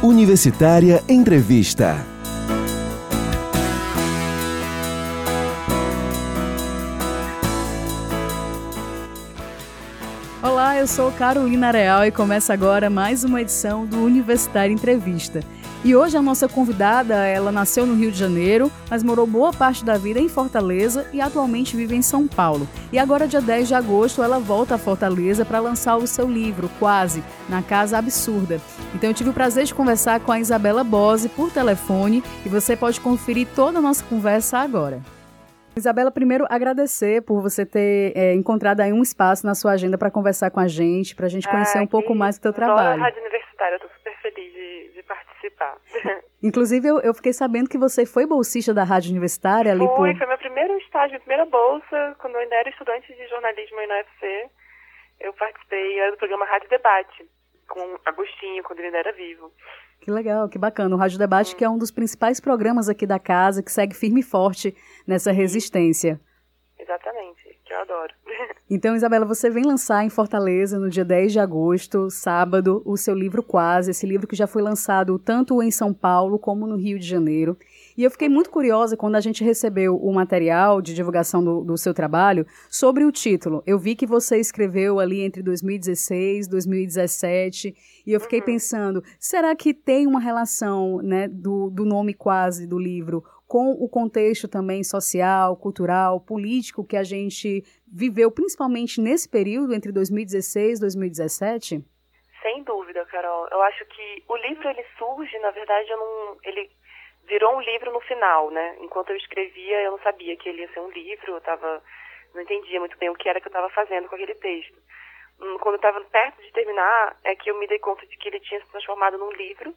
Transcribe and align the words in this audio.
Universitária 0.00 1.02
Entrevista. 1.08 1.96
Olá, 10.40 10.76
eu 10.78 10.86
sou 10.86 11.10
Carolina 11.10 11.72
Real 11.72 12.06
e 12.06 12.12
começa 12.12 12.52
agora 12.52 12.88
mais 12.88 13.24
uma 13.24 13.42
edição 13.42 13.84
do 13.84 14.04
Universitária 14.04 14.72
Entrevista. 14.72 15.40
E 15.88 15.96
hoje 15.96 16.18
a 16.18 16.20
nossa 16.20 16.46
convidada, 16.46 17.14
ela 17.26 17.50
nasceu 17.50 17.86
no 17.86 17.94
Rio 17.94 18.12
de 18.12 18.18
Janeiro, 18.18 18.70
mas 18.90 19.02
morou 19.02 19.26
boa 19.26 19.54
parte 19.54 19.82
da 19.82 19.96
vida 19.96 20.20
em 20.20 20.28
Fortaleza 20.28 21.06
e 21.14 21.18
atualmente 21.18 21.74
vive 21.74 21.96
em 21.96 22.02
São 22.02 22.28
Paulo. 22.28 22.68
E 22.92 22.98
agora, 22.98 23.26
dia 23.26 23.40
10 23.40 23.68
de 23.68 23.74
agosto, 23.74 24.22
ela 24.22 24.38
volta 24.38 24.74
a 24.74 24.78
Fortaleza 24.78 25.46
para 25.46 25.60
lançar 25.60 25.96
o 25.96 26.06
seu 26.06 26.30
livro, 26.30 26.68
Quase, 26.78 27.24
na 27.48 27.62
Casa 27.62 27.96
Absurda. 27.96 28.60
Então 28.94 29.08
eu 29.08 29.14
tive 29.14 29.30
o 29.30 29.32
prazer 29.32 29.64
de 29.64 29.72
conversar 29.72 30.20
com 30.20 30.30
a 30.30 30.38
Isabela 30.38 30.84
Bose 30.84 31.30
por 31.30 31.50
telefone 31.50 32.22
e 32.44 32.50
você 32.50 32.76
pode 32.76 33.00
conferir 33.00 33.48
toda 33.56 33.78
a 33.78 33.80
nossa 33.80 34.04
conversa 34.04 34.58
agora. 34.58 35.00
Isabela, 35.78 36.10
primeiro 36.10 36.44
agradecer 36.48 37.22
por 37.22 37.40
você 37.40 37.64
ter 37.64 38.12
é, 38.16 38.34
encontrado 38.34 38.80
aí 38.80 38.92
um 38.92 39.02
espaço 39.02 39.46
na 39.46 39.54
sua 39.54 39.72
agenda 39.72 39.96
para 39.96 40.10
conversar 40.10 40.50
com 40.50 40.60
a 40.60 40.68
gente, 40.68 41.14
para 41.14 41.26
a 41.26 41.28
gente 41.28 41.48
conhecer 41.48 41.78
ah, 41.78 41.82
um 41.82 41.86
pouco 41.86 42.14
mais 42.14 42.38
do 42.38 42.42
teu 42.42 42.52
trabalho. 42.52 43.00
a 43.00 43.04
Rádio 43.04 43.20
Universitária, 43.20 43.74
eu 43.74 43.76
estou 43.76 43.90
super 43.96 44.16
feliz 44.20 44.52
de, 44.52 44.92
de 44.94 45.02
participar. 45.02 45.76
Inclusive, 46.42 46.86
eu, 46.86 47.00
eu, 47.00 47.14
fiquei 47.14 47.32
sabendo 47.32 47.68
que 47.68 47.78
você 47.78 48.04
foi 48.04 48.26
bolsista 48.26 48.74
da 48.74 48.84
Rádio 48.84 49.10
Universitária 49.10 49.72
ali 49.72 49.86
foi, 49.86 50.12
por... 50.12 50.18
Foi 50.18 50.26
meu 50.26 50.38
primeiro 50.38 50.76
estágio, 50.78 51.10
minha 51.10 51.20
primeira 51.20 51.46
bolsa, 51.46 52.16
quando 52.18 52.34
eu 52.34 52.40
ainda 52.40 52.56
era 52.56 52.68
estudante 52.68 53.12
de 53.14 53.26
jornalismo 53.28 53.78
aí 53.78 53.86
na 53.86 53.94
UFC. 53.96 54.50
Eu 55.20 55.32
participei 55.32 56.10
do 56.10 56.16
programa 56.16 56.44
Rádio 56.46 56.68
Debate, 56.68 57.28
com 57.68 57.98
Agostinho, 58.04 58.62
quando 58.62 58.78
ele 58.78 58.88
ainda 58.88 58.98
era 58.98 59.12
vivo. 59.12 59.52
Que 60.00 60.10
legal, 60.10 60.48
que 60.48 60.58
bacana. 60.58 60.94
O 60.94 60.98
Rádio 60.98 61.18
Debate, 61.18 61.54
que 61.54 61.64
é 61.64 61.68
um 61.68 61.78
dos 61.78 61.90
principais 61.90 62.40
programas 62.40 62.88
aqui 62.88 63.06
da 63.06 63.18
casa, 63.18 63.62
que 63.62 63.72
segue 63.72 63.94
firme 63.94 64.20
e 64.20 64.22
forte 64.22 64.74
nessa 65.06 65.32
resistência. 65.32 66.20
Exatamente, 66.78 67.58
que 67.64 67.72
eu 67.72 67.80
adoro. 67.80 68.14
Então, 68.70 68.94
Isabela, 68.94 69.24
você 69.24 69.48
vem 69.48 69.64
lançar 69.64 70.04
em 70.04 70.10
Fortaleza 70.10 70.78
no 70.78 70.90
dia 70.90 71.04
10 71.04 71.32
de 71.32 71.40
agosto, 71.40 72.10
sábado, 72.10 72.82
o 72.84 72.98
seu 72.98 73.14
livro 73.14 73.42
Quase, 73.42 73.92
esse 73.92 74.06
livro 74.06 74.26
que 74.26 74.36
já 74.36 74.46
foi 74.46 74.60
lançado 74.60 75.18
tanto 75.18 75.62
em 75.62 75.70
São 75.70 75.94
Paulo 75.94 76.38
como 76.38 76.66
no 76.66 76.76
Rio 76.76 76.98
de 76.98 77.06
Janeiro. 77.06 77.56
E 77.98 78.04
eu 78.04 78.12
fiquei 78.12 78.28
muito 78.28 78.48
curiosa 78.48 78.96
quando 78.96 79.16
a 79.16 79.20
gente 79.20 79.42
recebeu 79.42 79.96
o 79.96 80.14
material 80.14 80.80
de 80.80 80.94
divulgação 80.94 81.42
do, 81.42 81.64
do 81.64 81.76
seu 81.76 81.92
trabalho 81.92 82.46
sobre 82.70 83.04
o 83.04 83.10
título. 83.10 83.60
Eu 83.66 83.76
vi 83.76 83.96
que 83.96 84.06
você 84.06 84.38
escreveu 84.38 85.00
ali 85.00 85.20
entre 85.20 85.42
2016 85.42 86.46
e 86.46 86.48
2017 86.48 87.74
e 88.06 88.12
eu 88.12 88.20
fiquei 88.20 88.38
uhum. 88.38 88.44
pensando, 88.44 89.02
será 89.18 89.56
que 89.56 89.74
tem 89.74 90.06
uma 90.06 90.20
relação 90.20 90.98
né, 91.02 91.26
do, 91.26 91.70
do 91.70 91.84
nome 91.84 92.14
quase 92.14 92.68
do 92.68 92.78
livro 92.78 93.24
com 93.48 93.72
o 93.72 93.88
contexto 93.88 94.46
também 94.46 94.84
social, 94.84 95.56
cultural, 95.56 96.20
político 96.20 96.86
que 96.86 96.96
a 96.96 97.02
gente 97.02 97.64
viveu, 97.84 98.30
principalmente 98.30 99.00
nesse 99.00 99.28
período 99.28 99.74
entre 99.74 99.90
2016 99.90 100.78
e 100.78 100.80
2017? 100.82 101.84
Sem 102.42 102.62
dúvida, 102.62 103.04
Carol. 103.06 103.48
Eu 103.50 103.60
acho 103.62 103.84
que 103.86 104.22
o 104.28 104.36
livro 104.36 104.68
ele 104.68 104.84
surge, 104.96 105.36
na 105.40 105.50
verdade, 105.50 105.90
eu 105.90 105.96
não, 105.96 106.36
ele 106.44 106.70
virou 107.28 107.56
um 107.56 107.60
livro 107.60 107.92
no 107.92 108.00
final, 108.00 108.50
né? 108.50 108.76
Enquanto 108.80 109.10
eu 109.10 109.16
escrevia, 109.16 109.82
eu 109.82 109.92
não 109.92 109.98
sabia 110.00 110.36
que 110.36 110.48
ele 110.48 110.62
ia 110.62 110.72
ser 110.72 110.80
um 110.80 110.90
livro, 110.90 111.34
eu 111.34 111.40
tava, 111.40 111.82
não 112.34 112.42
entendia 112.42 112.80
muito 112.80 112.96
bem 112.98 113.10
o 113.10 113.14
que 113.14 113.28
era 113.28 113.40
que 113.40 113.46
eu 113.46 113.50
estava 113.50 113.68
fazendo 113.70 114.08
com 114.08 114.14
aquele 114.14 114.34
texto. 114.34 114.76
Hum, 115.40 115.58
quando 115.58 115.74
eu 115.74 115.76
estava 115.76 116.00
perto 116.00 116.42
de 116.42 116.52
terminar, 116.52 117.16
é 117.22 117.36
que 117.36 117.50
eu 117.50 117.58
me 117.58 117.66
dei 117.66 117.78
conta 117.78 118.04
de 118.06 118.16
que 118.16 118.28
ele 118.28 118.40
tinha 118.40 118.60
se 118.60 118.70
transformado 118.70 119.18
num 119.18 119.30
livro, 119.32 119.74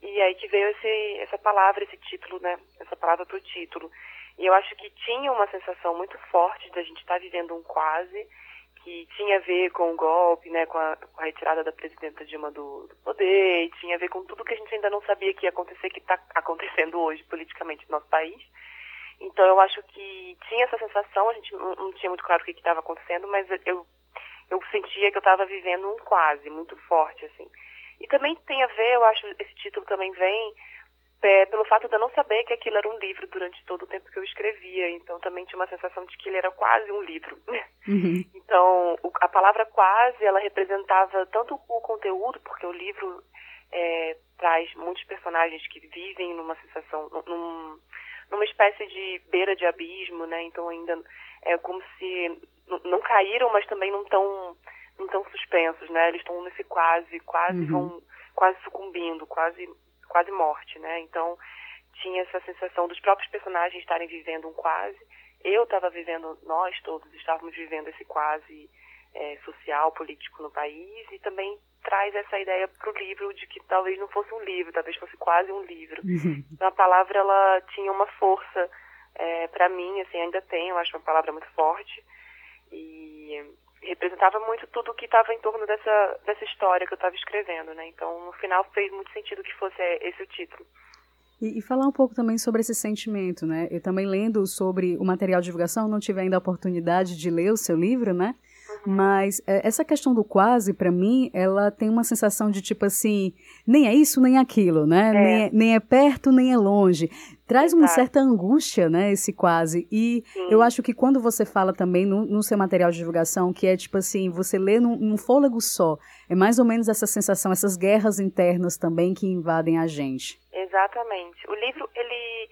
e 0.00 0.22
aí 0.22 0.34
que 0.34 0.48
veio 0.48 0.68
esse, 0.68 1.18
essa 1.18 1.38
palavra, 1.38 1.84
esse 1.84 1.96
título, 1.96 2.40
né? 2.40 2.58
Essa 2.80 2.96
palavra 2.96 3.26
para 3.26 3.36
o 3.36 3.40
título. 3.40 3.90
E 4.38 4.46
eu 4.46 4.54
acho 4.54 4.74
que 4.76 4.90
tinha 4.90 5.32
uma 5.32 5.46
sensação 5.48 5.96
muito 5.96 6.18
forte 6.30 6.70
da 6.70 6.82
gente 6.82 7.00
estar 7.00 7.14
tá 7.14 7.20
vivendo 7.20 7.54
um 7.54 7.62
quase, 7.62 8.26
que 8.84 9.08
tinha 9.16 9.38
a 9.38 9.40
ver 9.40 9.70
com 9.70 9.92
o 9.92 9.96
golpe, 9.96 10.50
né, 10.50 10.66
com 10.66 10.76
a, 10.76 10.94
com 10.96 11.20
a 11.22 11.24
retirada 11.24 11.64
da 11.64 11.72
presidenta 11.72 12.24
Dilma 12.26 12.50
do, 12.50 12.86
do, 12.86 12.94
poder, 12.96 13.70
tinha 13.80 13.96
a 13.96 13.98
ver 13.98 14.10
com 14.10 14.22
tudo 14.26 14.44
que 14.44 14.52
a 14.52 14.56
gente 14.56 14.74
ainda 14.74 14.90
não 14.90 15.00
sabia 15.02 15.32
que 15.32 15.46
ia 15.46 15.48
acontecer, 15.48 15.88
que 15.88 16.00
está 16.00 16.20
acontecendo 16.34 17.00
hoje 17.00 17.24
politicamente 17.24 17.84
no 17.88 17.96
nosso 17.96 18.08
país. 18.08 18.40
Então 19.18 19.46
eu 19.46 19.58
acho 19.60 19.82
que 19.84 20.36
tinha 20.48 20.64
essa 20.64 20.76
sensação, 20.76 21.30
a 21.30 21.32
gente 21.32 21.50
não, 21.54 21.74
não 21.74 21.92
tinha 21.94 22.10
muito 22.10 22.22
claro 22.22 22.42
o 22.42 22.44
que 22.44 22.52
estava 22.52 22.80
acontecendo, 22.80 23.26
mas 23.28 23.48
eu, 23.64 23.86
eu 24.50 24.62
sentia 24.70 25.10
que 25.10 25.16
eu 25.16 25.20
estava 25.20 25.46
vivendo 25.46 25.90
um 25.90 25.96
quase, 26.04 26.50
muito 26.50 26.76
forte, 26.82 27.24
assim. 27.24 27.48
E 28.00 28.06
também 28.06 28.36
tem 28.46 28.62
a 28.62 28.66
ver, 28.66 28.94
eu 28.94 29.04
acho, 29.04 29.26
esse 29.38 29.54
título 29.54 29.86
também 29.86 30.12
vem 30.12 30.54
é, 31.24 31.46
pelo 31.46 31.64
fato 31.64 31.88
de 31.88 31.94
eu 31.94 32.00
não 32.00 32.10
saber 32.10 32.44
que 32.44 32.52
aquilo 32.52 32.76
era 32.76 32.88
um 32.88 32.98
livro 32.98 33.26
durante 33.28 33.64
todo 33.64 33.82
o 33.82 33.86
tempo 33.86 34.10
que 34.10 34.18
eu 34.18 34.24
escrevia. 34.24 34.90
Então 34.90 35.18
também 35.20 35.44
tinha 35.44 35.58
uma 35.58 35.66
sensação 35.68 36.04
de 36.04 36.16
que 36.18 36.28
ele 36.28 36.38
era 36.38 36.50
quase 36.50 36.90
um 36.90 37.02
livro. 37.02 37.38
Uhum. 37.86 38.24
Então 38.34 38.96
o, 39.02 39.12
a 39.20 39.28
palavra 39.28 39.66
quase, 39.66 40.24
ela 40.24 40.38
representava 40.38 41.26
tanto 41.26 41.54
o 41.54 41.80
conteúdo, 41.82 42.40
porque 42.40 42.64
o 42.64 42.72
livro 42.72 43.22
é, 43.70 44.16
traz 44.38 44.74
muitos 44.74 45.04
personagens 45.04 45.66
que 45.68 45.80
vivem 45.80 46.32
numa 46.32 46.56
sensação, 46.62 47.10
num, 47.26 47.78
numa 48.30 48.44
espécie 48.46 48.86
de 48.86 49.20
beira 49.30 49.54
de 49.54 49.66
abismo, 49.66 50.24
né? 50.24 50.44
Então 50.44 50.66
ainda 50.70 50.98
é 51.42 51.58
como 51.58 51.82
se 51.98 52.40
não 52.84 53.02
caíram, 53.02 53.52
mas 53.52 53.66
também 53.66 53.90
não 53.90 54.02
estão 54.02 54.56
não 54.98 55.06
tão 55.08 55.22
suspensos, 55.26 55.90
né? 55.90 56.08
Eles 56.08 56.22
estão 56.22 56.42
nesse 56.42 56.64
quase, 56.64 57.20
quase 57.20 57.58
uhum. 57.58 57.66
vão 57.66 58.02
quase 58.34 58.58
sucumbindo, 58.64 59.26
quase 59.26 59.68
quase 60.14 60.30
morte, 60.30 60.78
né? 60.78 61.00
Então 61.00 61.36
tinha 61.94 62.22
essa 62.22 62.40
sensação 62.42 62.86
dos 62.86 63.00
próprios 63.00 63.28
personagens 63.30 63.82
estarem 63.82 64.06
vivendo 64.06 64.46
um 64.46 64.52
quase. 64.52 64.98
Eu 65.42 65.64
estava 65.64 65.90
vivendo, 65.90 66.38
nós 66.44 66.80
todos 66.82 67.12
estávamos 67.14 67.52
vivendo 67.56 67.88
esse 67.88 68.04
quase 68.04 68.70
é, 69.12 69.38
social, 69.44 69.90
político 69.90 70.40
no 70.40 70.52
país 70.52 71.10
e 71.10 71.18
também 71.18 71.58
traz 71.82 72.14
essa 72.14 72.38
ideia 72.38 72.68
para 72.68 72.90
o 72.90 72.96
livro 72.96 73.34
de 73.34 73.46
que 73.48 73.60
talvez 73.64 73.98
não 73.98 74.08
fosse 74.08 74.32
um 74.32 74.44
livro, 74.44 74.72
talvez 74.72 74.96
fosse 74.96 75.16
quase 75.16 75.50
um 75.50 75.62
livro. 75.62 76.00
Uhum. 76.04 76.44
Então, 76.52 76.68
a 76.68 76.72
palavra 76.72 77.18
ela 77.18 77.60
tinha 77.74 77.90
uma 77.90 78.06
força 78.06 78.70
é, 79.16 79.48
para 79.48 79.68
mim, 79.68 80.00
assim, 80.00 80.18
ainda 80.20 80.40
tem, 80.42 80.68
eu 80.68 80.78
acho 80.78 80.96
uma 80.96 81.02
palavra 81.02 81.32
muito 81.32 81.48
forte 81.48 82.04
e 82.70 83.44
representava 83.88 84.38
muito 84.40 84.66
tudo 84.68 84.90
o 84.90 84.94
que 84.94 85.04
estava 85.04 85.32
em 85.32 85.38
torno 85.38 85.66
dessa, 85.66 86.20
dessa 86.26 86.44
história 86.44 86.86
que 86.86 86.92
eu 86.92 86.96
estava 86.96 87.14
escrevendo, 87.14 87.74
né? 87.74 87.88
Então, 87.88 88.26
no 88.26 88.32
final, 88.32 88.64
fez 88.72 88.90
muito 88.92 89.10
sentido 89.12 89.42
que 89.42 89.54
fosse 89.54 89.80
esse 90.00 90.22
o 90.22 90.26
título. 90.26 90.66
E, 91.40 91.58
e, 91.58 91.62
falar 91.62 91.86
um 91.86 91.92
pouco 91.92 92.14
também 92.14 92.38
sobre 92.38 92.60
esse 92.60 92.74
sentimento, 92.74 93.44
né? 93.46 93.68
Eu 93.70 93.82
também 93.82 94.06
lendo 94.06 94.46
sobre 94.46 94.96
o 94.96 95.04
material 95.04 95.40
de 95.40 95.46
divulgação, 95.46 95.88
não 95.88 95.98
tive 95.98 96.20
ainda 96.20 96.36
a 96.36 96.38
oportunidade 96.38 97.16
de 97.16 97.30
ler 97.30 97.52
o 97.52 97.56
seu 97.56 97.76
livro, 97.76 98.14
né? 98.14 98.34
Mas 98.86 99.40
é, 99.46 99.66
essa 99.66 99.84
questão 99.84 100.14
do 100.14 100.22
quase, 100.22 100.74
para 100.74 100.90
mim, 100.90 101.30
ela 101.32 101.70
tem 101.70 101.88
uma 101.88 102.04
sensação 102.04 102.50
de 102.50 102.60
tipo 102.60 102.84
assim, 102.84 103.32
nem 103.66 103.88
é 103.88 103.94
isso, 103.94 104.20
nem 104.20 104.38
aquilo, 104.38 104.86
né? 104.86 105.08
É. 105.08 105.12
Nem, 105.12 105.42
é, 105.42 105.50
nem 105.52 105.74
é 105.74 105.80
perto, 105.80 106.30
nem 106.30 106.52
é 106.52 106.56
longe. 106.56 107.08
Traz 107.46 107.72
Exato. 107.72 107.82
uma 107.82 107.88
certa 107.88 108.20
angústia, 108.20 108.88
né, 108.88 109.12
esse 109.12 109.32
quase. 109.32 109.86
E 109.92 110.22
Sim. 110.26 110.48
eu 110.50 110.62
acho 110.62 110.82
que 110.82 110.94
quando 110.94 111.20
você 111.20 111.44
fala 111.44 111.74
também 111.74 112.06
no, 112.06 112.24
no, 112.24 112.42
seu 112.42 112.56
material 112.56 112.90
de 112.90 112.96
divulgação, 112.96 113.52
que 113.52 113.66
é 113.66 113.76
tipo 113.76 113.98
assim, 113.98 114.30
você 114.30 114.58
lê 114.58 114.80
num, 114.80 114.96
num 114.96 115.16
fôlego 115.16 115.60
só, 115.60 115.98
é 116.28 116.34
mais 116.34 116.58
ou 116.58 116.64
menos 116.64 116.88
essa 116.88 117.06
sensação, 117.06 117.52
essas 117.52 117.76
guerras 117.76 118.18
internas 118.18 118.78
também 118.78 119.12
que 119.12 119.26
invadem 119.26 119.78
a 119.78 119.86
gente. 119.86 120.40
Exatamente. 120.52 121.48
O 121.48 121.54
livro, 121.54 121.88
ele, 121.94 122.50